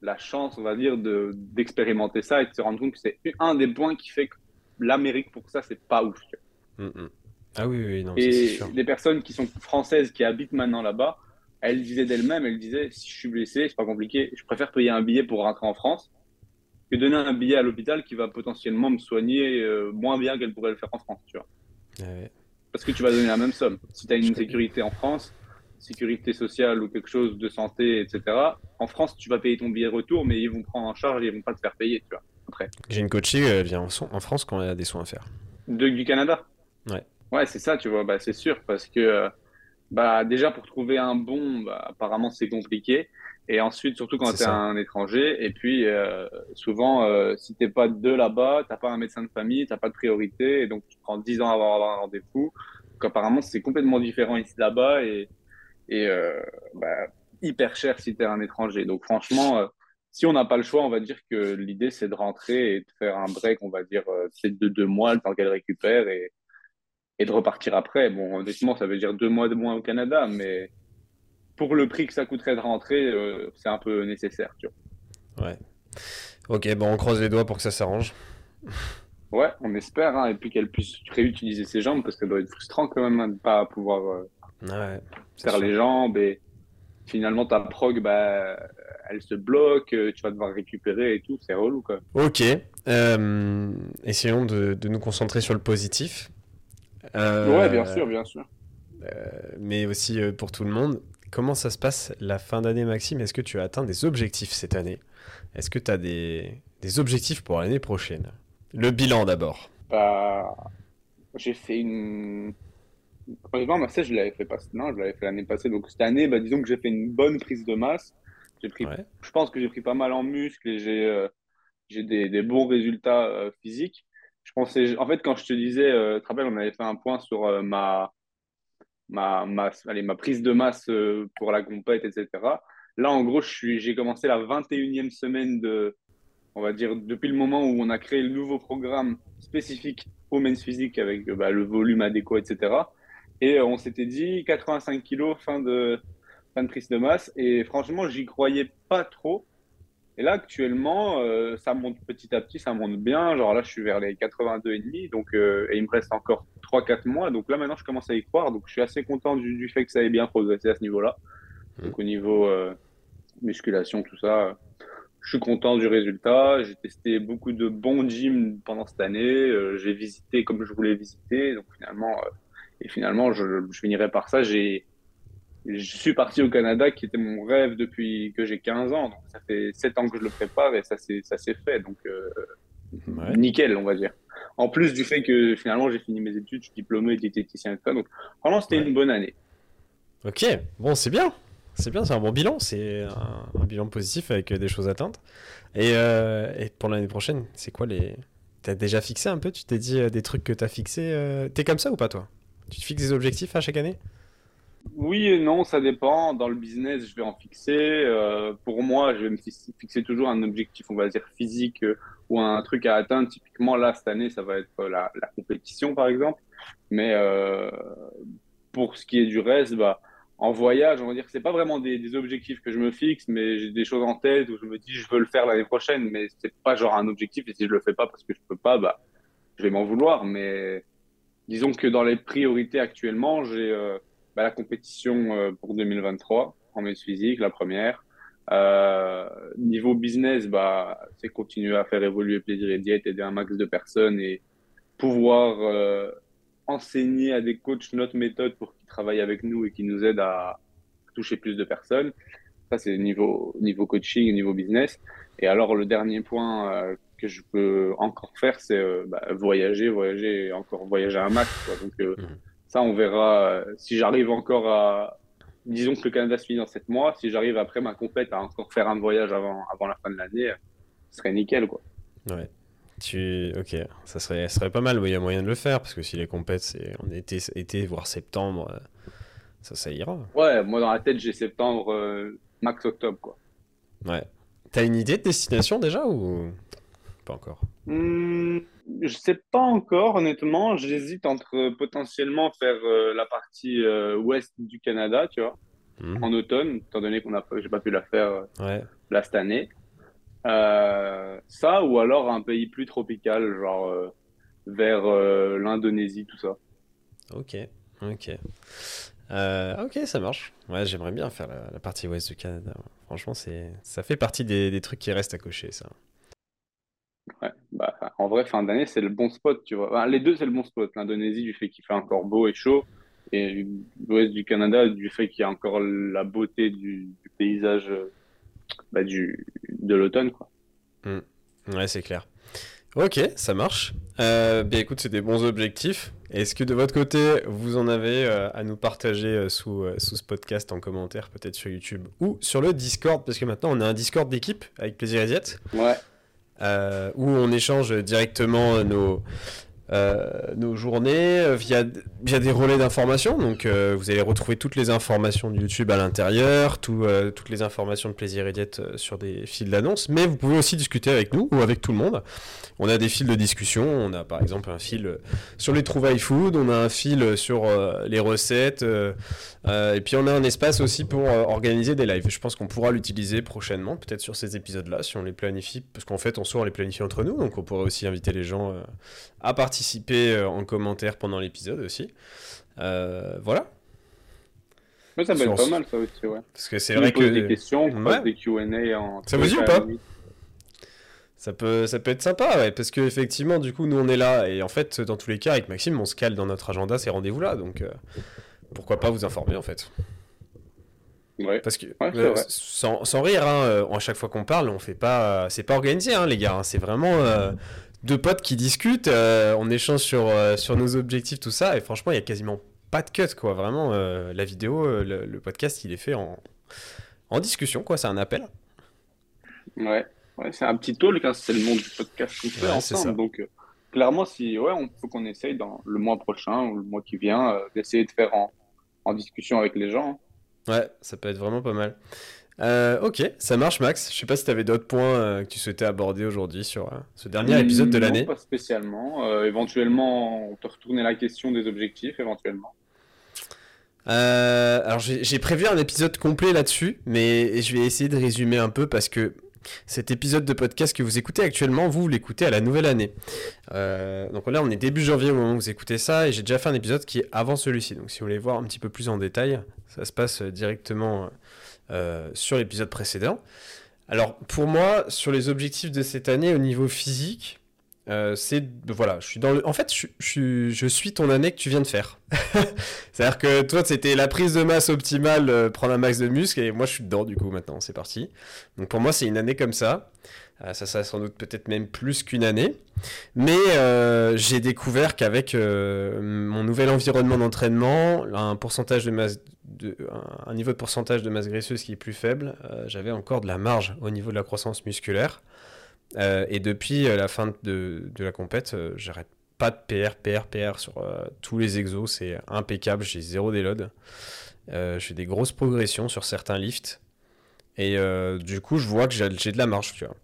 [0.02, 3.18] la chance, on va dire, de, d'expérimenter ça et de se rendre compte que c'est
[3.38, 4.36] un des points qui fait que
[4.80, 6.18] l'Amérique, pour ça, c'est pas ouf.
[6.78, 7.10] Mm, mm.
[7.56, 8.68] Ah oui, oui, non, ça, c'est Et sûr.
[8.74, 11.16] les personnes qui sont françaises, qui habitent maintenant là-bas,
[11.60, 14.90] elles disaient d'elles-mêmes, elles disaient, si je suis blessé, c'est pas compliqué, je préfère payer
[14.90, 16.10] un billet pour rentrer en France
[16.90, 20.54] que donner un billet à l'hôpital qui va potentiellement me soigner euh, moins bien qu'elle
[20.54, 21.46] pourrait le faire en France, tu vois.
[22.00, 22.30] Ouais,
[22.72, 23.78] Parce que tu vas donner la même somme.
[23.92, 25.34] Si tu as une sécurité en France,
[25.78, 29.86] sécurité sociale ou quelque chose de santé, etc., en France, tu vas payer ton billet
[29.86, 32.06] retour, mais ils vont prendre en charge et ils vont pas te faire payer, tu
[32.10, 32.70] vois, après.
[32.88, 35.04] J'ai une coachée, elle vient en, son- en France quand elle a des soins à
[35.06, 35.24] faire.
[35.68, 36.44] De, du Canada?
[36.90, 37.04] Ouais.
[37.32, 39.28] Ouais, c'est ça, tu vois, bah, c'est sûr, parce que euh,
[39.90, 43.08] bah, déjà pour trouver un bon, bah, apparemment c'est compliqué.
[43.48, 47.54] Et ensuite, surtout quand C'est tu es un étranger, et puis euh, souvent, euh, si
[47.54, 50.66] t'es pas de là-bas, t'as pas un médecin de famille, t'as pas de priorité, et
[50.66, 52.52] donc tu prends 10 ans avant d'avoir un rendez-vous.
[52.92, 55.28] Donc apparemment, c'est complètement différent ici là-bas, et,
[55.88, 56.40] et euh,
[56.74, 57.06] bah,
[57.40, 58.84] hyper cher si t'es un étranger.
[58.84, 59.66] Donc franchement, euh,
[60.10, 62.80] si on n'a pas le choix, on va dire que l'idée c'est de rentrer et
[62.80, 65.48] de faire un break, on va dire, euh, peut-être de deux mois, le temps qu'elle
[65.48, 66.32] récupère, et
[67.18, 68.10] et de repartir après.
[68.10, 70.70] Bon, honnêtement, ça veut dire deux mois de moins au Canada, mais
[71.56, 74.68] pour le prix que ça coûterait de rentrer, euh, c'est un peu nécessaire, tu
[75.42, 75.56] Ouais.
[76.48, 78.14] Ok, bon, on croise les doigts pour que ça s'arrange.
[78.62, 79.40] vois.
[79.42, 82.40] Ouais, on espère, hein, et puis qu'elle puisse réutiliser ses jambes, parce que ça doit
[82.40, 84.30] être frustrant quand même hein, de ne pas pouvoir euh,
[84.62, 85.00] Ouais,
[85.36, 85.60] faire sûr.
[85.60, 86.40] les jambes, et
[87.06, 88.56] finalement ta prog, bah,
[89.10, 92.00] elle se bloque, euh, tu vas devoir récupérer et tout, c'est relou, quoi.
[92.14, 92.42] Ok,
[92.88, 93.72] euh,
[94.04, 96.30] essayons de, de nous concentrer sur le positif.
[97.14, 98.44] Euh, Ouais, bien sûr, bien sûr.
[99.58, 101.00] mais aussi pour tout le monde.
[101.36, 103.20] Comment ça se passe la fin d'année, Maxime?
[103.20, 105.00] Est-ce que tu as atteint des objectifs cette année?
[105.54, 108.32] Est-ce que tu as des, des objectifs pour l'année prochaine?
[108.72, 109.68] Le bilan d'abord.
[109.90, 110.56] Bah,
[111.34, 112.54] j'ai fait une...
[113.52, 114.56] Honnêtement, ma je l'avais fait pas...
[114.72, 115.68] Non, je l'avais fait l'année passée.
[115.68, 118.14] Donc, cette année, bah, disons que j'ai fait une bonne prise de masse.
[118.62, 118.86] J'ai pris...
[118.86, 119.04] Ouais.
[119.20, 121.28] Je pense que j'ai pris pas mal en muscles et j'ai euh,
[121.90, 124.06] j'ai des, des bons résultats euh, physiques.
[124.42, 124.96] Je pensais...
[124.96, 127.18] En fait, quand je te disais, euh, tu te rappelles, on avait fait un point
[127.18, 128.10] sur ma...
[129.08, 129.46] ma,
[129.86, 130.90] allez, ma prise de masse
[131.36, 132.28] pour la compète, etc.
[132.96, 135.96] Là, en gros, j'ai commencé la 21e semaine de,
[136.54, 140.40] on va dire, depuis le moment où on a créé le nouveau programme spécifique au
[140.40, 142.74] men's physique avec bah, le volume adéquat, etc.
[143.40, 146.00] Et on s'était dit 85 kilos fin de,
[146.54, 147.30] fin de prise de masse.
[147.36, 149.44] Et franchement, j'y croyais pas trop.
[150.18, 153.36] Et là, actuellement, euh, ça monte petit à petit, ça monte bien.
[153.36, 155.10] Genre là, je suis vers les 82,5.
[155.10, 157.30] Donc, euh, et il me reste encore 3-4 mois.
[157.30, 158.50] Donc là, maintenant, je commence à y croire.
[158.50, 161.16] Donc, je suis assez content du, fait que ça ait bien progressé à ce niveau-là.
[161.78, 161.82] Mmh.
[161.84, 162.72] Donc, au niveau euh,
[163.42, 164.58] musculation, tout ça,
[165.20, 166.62] je suis content du résultat.
[166.62, 169.76] J'ai testé beaucoup de bons gyms pendant cette année.
[169.76, 171.54] J'ai visité comme je voulais visiter.
[171.54, 172.16] Donc, finalement,
[172.80, 174.42] et finalement, je, je finirai par ça.
[174.42, 174.86] J'ai
[175.66, 179.08] je suis parti au Canada, qui était mon rêve depuis que j'ai 15 ans.
[179.10, 181.80] Donc, ça fait 7 ans que je le prépare et ça s'est fait.
[181.80, 182.30] Donc, euh,
[183.36, 184.12] nickel, on va dire.
[184.56, 187.78] En plus du fait que finalement, j'ai fini mes études, je suis diplômé diététicien.
[187.86, 188.06] Donc,
[188.42, 189.34] vraiment, c'était une bonne année.
[190.24, 190.46] Ok,
[190.78, 191.32] bon, c'est bien.
[191.74, 192.58] C'est bien, c'est un bon bilan.
[192.58, 195.20] C'est un, bilan positif avec des choses atteintes.
[195.74, 198.16] Et, euh, et pour l'année prochaine, c'est quoi les.
[198.62, 199.50] T'as déjà fixé un peu?
[199.52, 201.14] Tu t'es dit euh, des trucs que t'as fixés
[201.54, 202.28] T'es comme ça ou pas, toi?
[202.70, 203.96] Tu te fixes des objectifs à chaque année?
[204.94, 206.34] Oui et non, ça dépend.
[206.34, 207.76] Dans le business, je vais en fixer.
[207.76, 211.96] Euh, pour moi, je vais me fixer toujours un objectif, on va dire, physique euh,
[212.28, 213.28] ou un truc à atteindre.
[213.28, 216.42] Typiquement, là, cette année, ça va être la, compétition, par exemple.
[216.90, 217.70] Mais euh,
[218.72, 220.00] pour ce qui est du reste, bah,
[220.38, 223.28] en voyage, on va dire que c'est pas vraiment des, objectifs que je me fixe,
[223.28, 225.64] mais j'ai des choses en tête où je me dis je veux le faire l'année
[225.64, 227.48] prochaine, mais c'est pas genre un objectif.
[227.48, 229.00] Et si je le fais pas parce que je peux pas, bah,
[229.56, 230.24] je vais m'en vouloir.
[230.24, 230.84] Mais
[231.48, 233.72] disons que dans les priorités actuellement, j'ai
[234.36, 238.04] bah, la compétition euh, pour 2023 en maths physique, la première.
[238.52, 243.56] Euh, niveau business, bah, c'est continuer à faire évoluer Plaisir et Diète, aider un max
[243.56, 244.42] de personnes et
[244.98, 246.10] pouvoir euh,
[246.66, 250.20] enseigner à des coachs notre méthode pour qu'ils travaillent avec nous et qui nous aident
[250.20, 250.60] à
[251.14, 252.12] toucher plus de personnes.
[252.70, 255.00] Ça, c'est niveau, niveau coaching, niveau business.
[255.38, 260.84] Et alors, le dernier point que je peux encore faire, c'est bah, voyager, voyager, encore
[260.86, 261.70] voyager un max.
[261.80, 262.22] Donc, mmh.
[262.68, 265.18] Ça, on verra euh, si j'arrive encore à.
[265.64, 267.14] Disons que le Canada se finit dans 7 mois.
[267.18, 270.16] Si j'arrive après ma compète à encore faire un voyage avant, avant la fin de
[270.16, 270.52] l'année,
[271.10, 271.66] ce serait nickel.
[271.66, 271.80] Quoi.
[272.30, 272.48] Ouais.
[273.00, 273.52] Tu...
[273.58, 276.02] Ok, ça serait, serait pas mal, il y a moyen de le faire, parce que
[276.02, 279.10] si les compètes, c'est en été, été, voire septembre, euh,
[279.60, 280.18] ça, ça ira.
[280.34, 283.36] Ouais, moi dans la tête, j'ai septembre, euh, max octobre, quoi.
[284.06, 284.24] Ouais.
[284.72, 286.52] T'as une idée de destination déjà, ou?
[287.26, 288.60] Pas encore hmm,
[289.02, 290.76] je sais pas encore, honnêtement.
[290.76, 295.58] J'hésite entre potentiellement faire euh, la partie euh, ouest du Canada, tu vois,
[296.00, 296.22] mhm.
[296.22, 299.68] en automne, étant donné qu'on a, j'ai pas pu la faire euh, là cette année.
[300.44, 304.12] ça, ou alors un pays plus tropical, genre
[304.66, 305.04] vers
[305.58, 306.56] l'Indonésie, tout ça.
[307.34, 307.56] Ok,
[308.02, 308.38] ok.
[309.30, 310.52] ok, ça marche.
[310.68, 312.72] Ouais, j'aimerais bien faire la, partie ouest du Canada.
[313.06, 315.86] Franchement, c'est, ça fait partie des, des trucs qui restent à cocher, ça.
[317.42, 320.06] Ouais, bah, en vrai, fin d'année, c'est le bon spot, tu vois.
[320.06, 320.90] les deux, c'est le bon spot.
[320.94, 322.84] L'Indonésie, du fait qu'il fait encore beau et chaud,
[323.32, 323.66] et
[324.08, 327.08] l'ouest du Canada, du fait qu'il y a encore la beauté du,
[327.38, 327.90] paysage
[328.92, 330.48] bah, du, de l'automne, quoi.
[331.04, 331.20] Hmm.
[331.74, 332.26] Ouais, c'est clair.
[332.96, 333.92] Ok, ça marche.
[334.20, 336.14] Euh, bien écoute, c'est des bons objectifs.
[336.30, 340.16] Est-ce que de votre côté, vous en avez euh, à nous partager euh, sous, sous
[340.16, 343.22] ce podcast en commentaire, peut-être sur YouTube ou sur le Discord?
[343.26, 345.60] Parce que maintenant, on a un Discord d'équipe avec Plaisir et.
[345.74, 345.94] Ouais.
[346.62, 349.22] Euh, où on échange directement nos,
[349.92, 351.84] euh, nos journées euh, via,
[352.24, 353.38] via des relais d'informations.
[353.38, 358.14] Donc vous allez retrouver toutes les informations de YouTube à l'intérieur, toutes les informations de
[358.14, 360.08] Plaisir et Diète sur des fils d'annonce.
[360.08, 362.22] Mais vous pouvez aussi discuter avec nous ou avec tout le monde.
[362.78, 363.88] On a des fils de discussion.
[363.88, 365.18] On a par exemple un fil
[365.56, 367.64] sur les trouvailles food, on a un fil sur
[368.06, 368.82] les recettes.
[368.82, 372.28] et puis on a un espace aussi pour organiser des lives.
[372.28, 375.82] Je pense qu'on pourra l'utiliser prochainement, peut-être sur ces épisodes-là, si on les planifie.
[375.92, 377.36] Parce qu'en fait, on soit on les planifie entre nous.
[377.36, 378.74] Donc on pourrait aussi inviter les gens
[379.40, 382.08] à participer euh, en commentaire pendant l'épisode aussi.
[382.78, 383.70] Euh, voilà.
[385.18, 386.40] ça peut être pas mal ça aussi, ouais.
[386.52, 387.24] Parce que c'est vrai que.
[387.24, 387.88] des questions,
[388.22, 389.22] des Q&A en.
[389.26, 389.84] Ça vous dit ou pas
[391.36, 394.48] ça peut, ça peut être sympa, ouais, parce qu'effectivement, du coup, nous on est là,
[394.48, 396.98] et en fait, dans tous les cas, avec Maxime, on se cale dans notre agenda
[396.98, 397.90] ces rendez-vous-là, donc euh,
[398.74, 399.92] pourquoi pas vous informer en fait.
[401.38, 401.60] Ouais.
[401.60, 401.86] Parce que
[402.48, 406.14] sans, sans, rire, hein, à chaque fois qu'on parle, on fait pas, c'est pas organisé,
[406.14, 407.22] hein, les gars, hein, c'est vraiment
[408.02, 411.80] deux potes qui discutent, euh, on échange sur, euh, sur nos objectifs, tout ça, et
[411.80, 413.54] franchement, il y a quasiment pas de cut, quoi.
[413.54, 416.38] Vraiment, euh, la vidéo, le, podcast, il est fait en,
[417.30, 417.96] en discussion, quoi.
[417.96, 418.46] C'est un appel.
[419.76, 420.06] Ouais,
[420.38, 423.16] ouais c'est un petit talk, hein, c'est le nom du podcast qu'on fait ensemble.
[423.16, 423.42] Donc,
[423.90, 427.16] clairement, si, ouais, on faut qu'on essaye dans le mois prochain ou le mois qui
[427.16, 428.52] vient d'essayer de faire en,
[429.04, 430.20] en discussion avec les gens.
[430.68, 431.96] Ouais, ça peut être vraiment pas mal.
[432.60, 434.10] Euh, ok, ça marche Max.
[434.12, 436.86] Je sais pas si tu avais d'autres points euh, que tu souhaitais aborder aujourd'hui sur
[436.86, 438.24] euh, ce dernier épisode de l'année.
[438.24, 439.42] Pas spécialement.
[439.44, 442.74] éventuellement, on peut retourner la question des objectifs, éventuellement.
[444.06, 448.86] alors j'ai prévu un épisode complet là-dessus, mais je vais essayer de résumer un peu
[448.86, 449.34] parce que
[449.84, 453.12] cet épisode de podcast que vous écoutez actuellement, vous, l'écoutez à la nouvelle année.
[453.70, 456.58] donc là, on est début janvier au moment où vous écoutez ça, et j'ai déjà
[456.58, 457.96] fait un épisode qui est avant celui-ci.
[457.96, 461.30] Donc si vous voulez voir un petit peu plus en détail, ça se passe directement
[461.90, 463.40] euh, sur l'épisode précédent.
[464.08, 467.60] Alors pour moi, sur les objectifs de cette année au niveau physique,
[468.08, 469.66] euh, c'est voilà, je suis dans le.
[469.66, 472.20] En fait, je, je, suis ton année que tu viens de faire.
[473.12, 476.60] C'est-à-dire que toi, c'était la prise de masse optimale, euh, prendre un max de muscle,
[476.60, 477.80] et moi, je suis dedans du coup maintenant.
[477.80, 478.30] C'est parti.
[478.78, 480.10] Donc pour moi, c'est une année comme ça.
[480.64, 482.74] Euh, ça, ça sans doute peut-être même plus qu'une année.
[483.34, 489.38] Mais euh, j'ai découvert qu'avec euh, mon nouvel environnement d'entraînement, un pourcentage de masse,
[490.46, 493.58] un niveau de pourcentage de masse graisseuse qui est plus faible, j'avais encore de la
[493.58, 495.42] marge au niveau de la croissance musculaire.
[496.16, 499.26] et depuis la fin de, de la compète, j'arrête
[499.58, 500.94] pas de PR, PR, PR sur
[501.42, 503.90] tous les exos, c'est impeccable, j'ai zéro déload.
[504.68, 507.00] j'ai des grosses progressions sur certains lifts.
[507.78, 510.16] Et euh, du coup, je vois que j'ai de la marge, tu vois.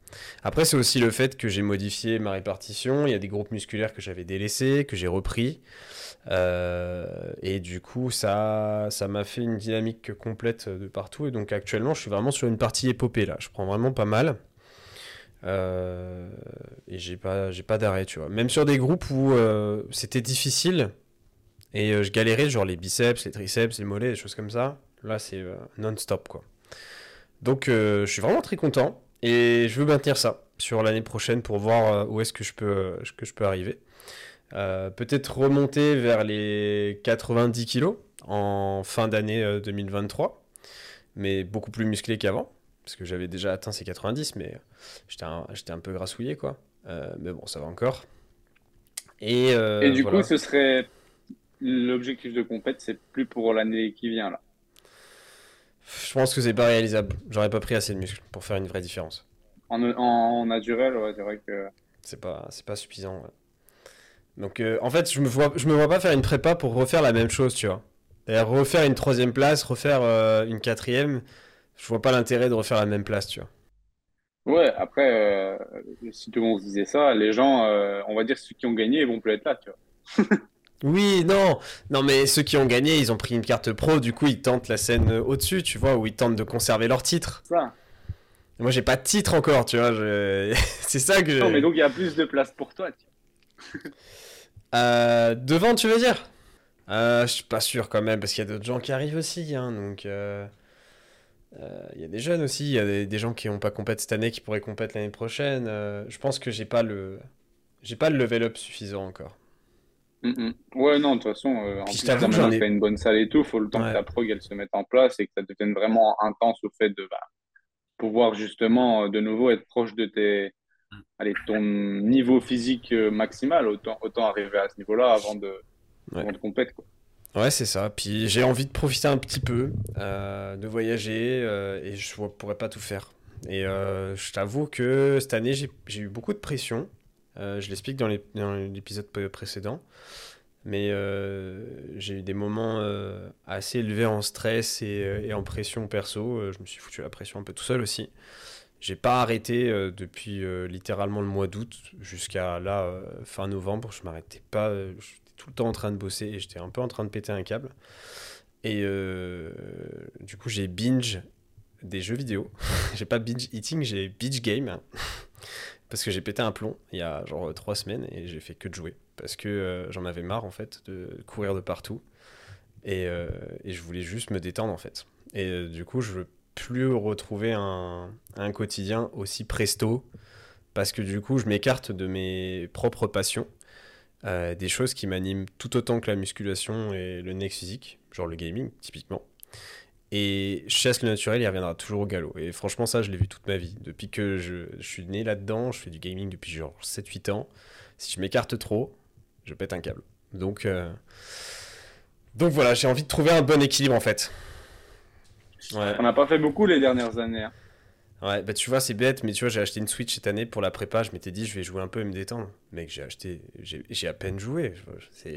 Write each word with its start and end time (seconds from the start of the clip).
Après, 0.43 0.65
c'est 0.65 0.77
aussi 0.77 1.01
le 1.01 1.11
fait 1.11 1.37
que 1.37 1.49
j'ai 1.49 1.63
modifié 1.63 2.19
ma 2.19 2.31
répartition. 2.33 3.07
Il 3.07 3.11
y 3.11 3.15
a 3.15 3.19
des 3.19 3.29
groupes 3.29 3.51
musculaires 3.51 3.93
que 3.93 4.01
j'avais 4.01 4.25
délaissés, 4.25 4.87
que 4.89 4.97
j'ai 4.97 5.07
repris. 5.07 5.61
Euh, 6.31 7.33
et 7.43 7.61
du 7.61 7.81
coup, 7.81 8.11
ça 8.11 8.87
ça 8.91 9.09
m'a 9.09 9.25
fait 9.25 9.43
une 9.43 9.59
dynamique 9.59 10.15
complète 10.15 10.69
de 10.69 10.87
partout. 10.89 11.27
Et 11.27 11.31
donc, 11.31 11.53
actuellement, 11.53 11.93
je 11.93 12.01
suis 12.01 12.11
vraiment 12.11 12.31
sur 12.31 12.49
une 12.49 12.57
partie 12.57 12.89
épopée, 12.89 13.27
là. 13.27 13.37
Je 13.39 13.49
prends 13.51 13.67
vraiment 13.67 13.93
pas 13.93 14.07
mal. 14.07 14.37
Euh, 15.45 16.31
et 16.89 16.99
j'ai 16.99 17.17
pas, 17.17 17.51
pas 17.67 17.77
d'arrêt, 17.77 18.07
tu 18.07 18.19
vois. 18.19 18.31
Même 18.31 18.49
sur 18.49 18.65
des 18.65 18.79
groupes 18.79 19.11
où 19.11 19.35
c'était 19.91 20.23
difficile 20.23 20.91
et 21.75 22.03
je 22.03 22.11
galérais, 22.13 22.49
genre 22.49 22.65
les 22.65 22.77
biceps, 22.77 23.25
les 23.27 23.31
triceps, 23.31 23.79
les 23.79 23.85
mollets, 23.85 24.11
des 24.11 24.17
choses 24.17 24.35
comme 24.35 24.51
ça. 24.51 24.79
Là, 25.03 25.19
c'est 25.19 25.43
non-stop, 25.79 26.29
quoi. 26.29 26.45
Donc 27.43 27.69
euh, 27.69 28.07
je 28.07 28.13
suis 28.13 28.23
vraiment 28.23 28.41
très 28.41 28.57
content 28.57 29.03
et 29.21 29.67
je 29.69 29.81
veux 29.81 29.87
maintenir 29.87 30.17
ça 30.17 30.45
sur 30.59 30.83
l'année 30.83 31.03
prochaine 31.03 31.43
pour 31.43 31.59
voir 31.59 31.93
euh, 31.93 32.05
où 32.07 32.21
est-ce 32.21 32.33
que 32.33 32.45
je 32.45 32.55
peux, 32.55 32.67
euh, 32.67 33.03
que 33.17 33.27
je 33.27 33.35
peux 33.35 33.45
arriver. 33.45 33.79
Peut-être 34.51 35.39
remonter 35.39 35.97
vers 35.97 36.25
les 36.25 37.01
90 37.05 37.65
kilos 37.65 37.97
en 38.27 38.83
fin 38.85 39.09
d'année 39.09 39.61
2023, 39.65 40.45
mais 41.17 41.43
beaucoup 41.43 41.71
plus 41.71 41.87
musclé 41.87 42.19
qu'avant, 42.19 42.53
parce 42.85 42.95
que 42.95 43.07
j'avais 43.07 43.29
déjà 43.29 43.55
atteint 43.55 43.73
ces 43.73 43.87
90, 43.87 44.37
mais 44.37 44.55
j'étais 45.09 45.25
un, 45.25 45.47
un, 45.71 45.79
peu 45.79 45.95
grassouillé, 45.95 46.37
quoi. 46.37 46.59
mais 47.19 47.33
bon, 47.33 47.47
ça 47.47 47.61
va 47.61 47.67
encore. 47.67 48.05
Et, 49.23 49.53
et 49.53 49.91
du 49.91 50.05
coup, 50.05 50.23
ce 50.23 50.37
serait 50.37 50.87
l'objectif 51.63 52.35
de 52.35 52.43
compète, 52.43 52.83
c'est 52.83 53.01
plus 53.01 53.25
pour 53.25 53.55
l'année 53.55 53.95
qui 53.95 54.11
vient 54.11 54.29
là. 54.29 54.43
Je 55.87 56.13
pense 56.13 56.35
que 56.35 56.41
c'est 56.41 56.55
pas 56.55 56.67
réalisable. 56.67 57.17
J'aurais 57.31 57.51
pas 57.51 57.61
pris 57.61 57.75
assez 57.77 57.95
de 57.95 57.99
muscles 58.01 58.23
pour 58.33 58.45
faire 58.45 58.57
une 58.57 58.67
vraie 58.67 58.81
différence. 58.81 59.27
En, 59.69 59.83
en, 59.83 60.47
naturel, 60.47 60.97
ouais, 60.97 61.13
c'est 61.17 61.23
vrai 61.23 61.41
que. 61.45 61.69
C'est 62.03 62.21
pas, 62.21 62.47
c'est 62.51 62.65
pas 62.65 62.77
suffisant. 62.77 63.23
Donc, 64.37 64.61
euh, 64.61 64.79
en 64.83 64.91
fait, 64.91 65.11
je 65.13 65.21
me, 65.21 65.29
vois, 65.29 65.53
je 65.57 65.67
me 65.69 65.75
vois 65.75 65.89
pas 65.89 66.01
faire 66.01 66.13
une 66.13 66.23
prépa 66.23 66.55
pour 66.55 66.75
refaire 66.75 67.03
la 67.03 67.13
même 67.13 67.31
chose, 67.31 67.55
tu 67.55 67.67
vois. 67.67 67.83
refaire 68.29 68.85
une 68.85 68.95
troisième 68.95 69.33
place, 69.33 69.63
refaire 69.63 70.01
euh, 70.03 70.47
une 70.47 70.61
quatrième, 70.61 71.23
je 71.77 71.87
vois 71.87 72.01
pas 72.03 72.13
l'intérêt 72.13 72.49
de 72.49 72.55
refaire 72.55 72.79
la 72.79 72.87
même 72.87 73.05
place, 73.05 73.27
tu 73.27 73.41
vois. 73.41 73.49
Ouais, 74.45 74.73
après, 74.77 75.09
euh, 75.09 75.59
si 76.11 76.31
tout 76.33 76.41
le 76.41 76.47
monde 76.47 76.61
disait 76.61 76.85
ça, 76.85 77.15
les 77.15 77.33
gens, 77.33 77.65
on 78.09 78.15
va 78.15 78.25
dire 78.25 78.39
ceux 78.39 78.55
qui 78.57 78.67
ont 78.67 78.73
gagné, 78.73 79.01
ils 79.03 79.07
vont 79.07 79.21
plus 79.21 79.33
être 79.33 79.45
là, 79.45 79.55
tu 79.57 79.71
vois. 79.71 79.79
Oui, 80.83 81.25
non, 81.25 81.59
non, 81.91 82.03
mais 82.03 82.27
ceux 82.27 82.43
qui 82.43 82.57
ont 82.57 82.67
gagné, 82.67 82.99
ils 82.99 83.13
ont 83.13 83.17
pris 83.17 83.35
une 83.35 83.45
carte 83.45 83.73
pro, 83.73 84.01
du 84.01 84.13
coup, 84.13 84.27
ils 84.27 84.41
tentent 84.41 84.69
la 84.69 84.77
scène 84.77 85.13
au-dessus, 85.13 85.63
tu 85.63 85.79
vois, 85.79 85.97
où 85.97 86.07
ils 86.07 86.15
tentent 86.15 86.37
de 86.37 86.43
conserver 86.43 86.89
leur 86.89 87.03
titre. 87.03 87.43
Ça. 87.49 87.73
Moi, 88.59 88.71
j'ai 88.71 88.83
pas 88.83 88.97
de 88.97 89.03
titre 89.03 89.35
encore, 89.35 89.65
tu 89.65 89.77
vois. 89.77 89.91
c'est 90.81 90.99
ça 90.99 91.23
que. 91.23 91.39
Non, 91.41 91.51
mais 91.51 91.61
donc 91.61 91.75
il 91.75 91.79
y 91.79 91.83
a 91.83 91.91
plus 91.91 92.15
de 92.17 92.25
place 92.25 92.53
pour 92.53 92.75
toi. 92.75 92.91
euh, 94.75 95.35
devant, 95.35 95.75
tu 95.75 95.89
veux 95.89 95.99
dire? 95.99 96.25
Euh, 96.89 97.23
Je 97.23 97.33
suis 97.33 97.45
pas 97.45 97.61
sûr 97.61 97.89
quand 97.89 98.03
même, 98.03 98.21
parce 98.21 98.33
qu'il 98.33 98.45
y 98.45 98.47
a 98.47 98.51
d'autres 98.51 98.65
gens 98.65 98.79
qui 98.79 98.93
arrivent 98.93 99.17
aussi, 99.17 99.55
hein, 99.55 99.73
donc. 99.73 100.07
Euh, 100.07 100.47
euh, 101.61 101.87
il 101.97 102.01
y 102.01 102.05
a 102.05 102.09
des 102.09 102.19
jeunes 102.19 102.43
aussi, 102.43 102.71
il 102.71 102.73
y 102.73 102.79
a 102.79 103.05
des, 103.05 103.19
gens 103.19 103.35
qui 103.35 103.49
n'ont 103.49 103.59
pas 103.59 103.71
compété 103.71 104.01
cette 104.01 104.13
année 104.13 104.31
qui 104.31 104.41
pourraient 104.41 104.61
compéter 104.63 104.99
l'année 104.99 105.11
prochaine. 105.11 105.67
je 105.67 106.19
pense 106.19 106.39
que 106.39 106.51
j'ai 106.51 106.65
pas 106.65 106.83
le 106.83 107.19
j'ai 107.83 107.95
pas 107.95 108.09
le 108.09 108.17
level 108.17 108.45
up 108.45 108.57
suffisant 108.57 109.05
encore. 109.07 109.37
Ouais, 110.75 110.99
non, 110.99 111.17
de 111.17 111.23
toute 111.23 111.33
façon, 111.33 111.51
euh, 111.51 111.81
en 111.81 111.85
plus, 111.85 112.37
j'en 112.37 112.51
ai... 112.51 112.59
fait 112.59 112.69
une 112.69 112.79
bonne 112.79 112.97
salle 112.97 113.17
et 113.17 113.29
tout, 113.29 113.39
il 113.39 113.45
faut 113.45 113.59
le 113.59 113.69
temps 113.69 113.81
que 113.81 113.93
la 113.93 114.05
prog 114.05 114.29
elle 114.31 114.41
se 114.41 114.55
mette 114.55 114.71
en 114.73 114.85
place 114.85 115.19
et 115.19 115.27
que 115.27 115.33
ça 115.37 115.43
devienne 115.43 115.75
vraiment 115.75 116.17
intense 116.23 116.63
au 116.63 116.71
fait 116.71 116.91
de 116.91 117.09
bah, 117.11 117.21
pouvoir 117.99 118.35
justement 118.35 119.05
euh, 119.05 119.09
de 119.09 119.21
nouveau 119.21 119.51
être 119.51 119.67
proche 119.67 119.95
de 119.97 120.07
tes, 120.07 120.53
mm. 120.93 120.97
allez, 121.19 121.35
ton 121.47 121.61
niveau 121.61 122.41
physique 122.41 122.93
euh, 122.93 123.11
maximal, 123.11 123.67
autant, 123.67 123.99
autant 124.01 124.27
arriver 124.27 124.59
à 124.59 124.69
ce 124.69 124.75
niveau-là 124.79 125.13
avant 125.13 125.35
de, 125.35 125.53
avant 126.15 126.31
de 126.31 126.39
compéter. 126.39 126.73
Quoi. 126.73 126.85
Ouais, 127.43 127.51
c'est 127.51 127.67
ça. 127.67 127.91
Puis 127.91 128.29
j'ai 128.29 128.45
envie 128.45 128.67
de 128.67 128.73
profiter 128.73 129.09
un 129.09 129.19
petit 129.19 129.41
peu, 129.41 129.73
de 129.97 130.67
voyager 130.69 131.39
et 131.83 131.97
je 131.97 132.21
ne 132.21 132.29
pourrais 132.29 132.59
pas 132.59 132.69
tout 132.69 132.79
faire. 132.79 133.13
Et 133.49 133.63
je 133.63 134.33
t'avoue 134.33 134.67
que 134.67 135.17
cette 135.19 135.33
année, 135.33 135.55
j'ai 135.55 136.01
eu 136.01 136.09
beaucoup 136.09 136.35
de 136.35 136.39
pression. 136.39 136.91
Euh, 137.39 137.61
je 137.61 137.69
l'explique 137.69 137.97
dans 137.97 138.09
l'épisode 138.09 139.07
précédent. 139.31 139.83
Mais 140.65 140.91
euh, 140.93 141.65
j'ai 141.99 142.15
eu 142.15 142.23
des 142.23 142.35
moments 142.35 142.79
euh, 142.79 143.29
assez 143.47 143.81
élevés 143.81 144.07
en 144.07 144.23
stress 144.23 144.81
et, 144.81 145.33
en 145.35 145.43
pression 145.43 145.89
perso. 145.89 146.53
je 146.53 146.59
me 146.61 146.67
suis 146.67 146.81
foutu 146.81 147.03
la 147.03 147.11
pression 147.11 147.41
un 147.41 147.43
peu 147.43 147.53
tout 147.53 147.65
seul 147.65 147.81
aussi. 147.81 148.11
J'ai 148.81 148.97
pas 148.97 149.23
arrêté 149.23 149.69
depuis 149.93 150.45
littéralement 150.69 151.21
le 151.21 151.29
mois 151.29 151.47
d'août 151.47 151.93
jusqu'à 152.01 152.59
là, 152.59 153.01
fin 153.25 153.47
novembre. 153.47 153.93
Je 153.93 154.03
m'arrêtais 154.03 154.43
pas. 154.51 154.75
J'étais 154.75 155.33
tout 155.37 155.51
le 155.51 155.55
temps 155.55 155.69
en 155.69 155.73
train 155.73 155.93
de 155.93 155.97
bosser 155.97 156.27
et 156.27 156.39
j'étais 156.41 156.59
un 156.59 156.69
peu 156.69 156.81
en 156.81 156.89
train 156.89 157.05
de 157.05 157.09
péter 157.09 157.33
un 157.33 157.45
câble. 157.45 157.71
Et 158.65 158.85
du 160.21 160.37
coup, 160.37 160.49
j'ai 160.49 160.67
binge 160.67 161.23
des 161.83 162.01
jeux 162.01 162.17
vidéo. 162.17 162.51
j'ai 162.95 163.05
pas 163.05 163.21
binge 163.21 163.49
eating, 163.53 163.83
j'ai 163.83 164.09
binge 164.09 164.43
game 164.43 164.79
parce 165.93 166.05
que 166.05 166.11
j'ai 166.11 166.23
pété 166.23 166.41
un 166.41 166.53
plomb 166.53 166.79
il 166.91 167.01
y 167.01 167.03
a 167.03 167.23
genre 167.27 167.53
trois 167.53 167.75
semaines 167.75 168.07
et 168.11 168.27
j'ai 168.27 168.41
fait 168.41 168.55
que 168.55 168.67
de 168.67 168.73
jouer 168.73 168.95
parce 169.17 169.37
que 169.37 169.47
euh, 169.47 169.93
j'en 169.93 170.07
avais 170.07 170.23
marre 170.23 170.47
en 170.47 170.51
fait 170.51 170.81
de 170.87 171.19
courir 171.27 171.55
de 171.55 171.61
partout 171.61 172.01
et, 172.83 173.07
euh, 173.07 173.29
je 173.67 173.79
voulais 173.83 174.01
juste 174.01 174.31
me 174.31 174.41
détendre 174.41 174.73
en 174.73 174.79
fait. 174.79 175.05
Et 175.35 175.45
euh, 175.45 175.69
du 175.69 175.85
coup, 175.85 176.01
je 176.01 176.13
veux 176.13 176.29
plus 176.55 176.87
retrouver 176.87 177.53
un, 177.53 178.11
un, 178.37 178.53
quotidien 178.53 179.11
aussi 179.13 179.45
presto 179.45 180.03
parce 180.73 180.93
que 180.93 181.03
du 181.03 181.21
coup, 181.21 181.37
je 181.37 181.45
m'écarte 181.45 181.93
de 181.93 182.07
mes 182.07 182.71
propres 182.73 183.07
passions, 183.07 183.47
des 184.25 184.69
choses 184.71 184.95
qui 184.95 185.07
m'animent 185.07 185.45
tout 185.59 185.77
autant 185.77 186.01
que 186.01 186.11
la 186.11 186.17
musculation 186.17 186.95
et 186.95 187.21
le 187.21 187.35
next 187.35 187.59
physique, 187.59 187.99
genre 188.13 188.27
le 188.27 188.37
gaming 188.37 188.71
typiquement. 188.81 189.21
Et 190.15 190.65
chasse 190.69 191.03
le 191.03 191.09
naturel, 191.09 191.41
il 191.41 191.47
reviendra 191.47 191.75
toujours 191.75 192.03
au 192.03 192.07
galop. 192.07 192.35
Et 192.37 192.53
franchement, 192.53 192.85
ça, 192.85 193.01
je 193.01 193.11
l'ai 193.11 193.17
vu 193.17 193.29
toute 193.29 193.47
ma 193.47 193.57
vie. 193.57 193.75
Depuis 193.81 194.11
que 194.11 194.37
je, 194.37 194.67
suis 194.83 195.07
né 195.07 195.25
là-dedans, 195.25 195.73
je 195.73 195.79
fais 195.79 195.89
du 195.89 195.99
gaming 195.99 196.29
depuis 196.29 196.53
genre 196.53 196.77
7-8 196.83 197.31
ans. 197.31 197.49
Si 197.97 198.13
je 198.13 198.21
m'écarte 198.21 198.59
trop, 198.59 198.95
je 199.47 199.55
pète 199.55 199.73
un 199.73 199.81
câble. 199.81 200.03
Donc, 200.35 200.67
euh, 200.67 200.93
Donc 202.35 202.53
voilà, 202.53 202.75
j'ai 202.75 202.89
envie 202.89 203.05
de 203.05 203.09
trouver 203.09 203.31
un 203.31 203.41
bon 203.41 203.63
équilibre 203.63 203.95
en 203.95 204.01
fait. 204.01 204.31
On 205.75 206.03
n'a 206.03 206.13
pas 206.13 206.27
fait 206.27 206.39
beaucoup 206.39 206.67
les 206.67 206.79
dernières 206.79 207.17
années. 207.17 207.45
Hein. 207.45 207.53
Ouais, 208.21 208.43
bah 208.43 208.53
tu 208.53 208.69
vois, 208.69 208.81
c'est 208.81 208.95
bête, 208.95 209.25
mais 209.25 209.33
tu 209.33 209.45
vois, 209.45 209.49
j'ai 209.49 209.63
acheté 209.63 209.81
une 209.81 209.89
Switch 209.89 210.15
cette 210.15 210.27
année 210.27 210.45
pour 210.45 210.61
la 210.61 210.71
prépa. 210.71 211.03
Je 211.03 211.13
m'étais 211.13 211.31
dit, 211.31 211.47
je 211.47 211.55
vais 211.55 211.63
jouer 211.63 211.81
un 211.81 211.89
peu 211.89 212.01
et 212.01 212.05
me 212.05 212.13
détendre. 212.13 212.51
Mec, 212.71 212.91
j'ai 212.91 213.03
acheté, 213.03 213.41
j'ai 213.63 214.09
à 214.09 214.13
peine 214.13 214.39
joué. 214.39 214.75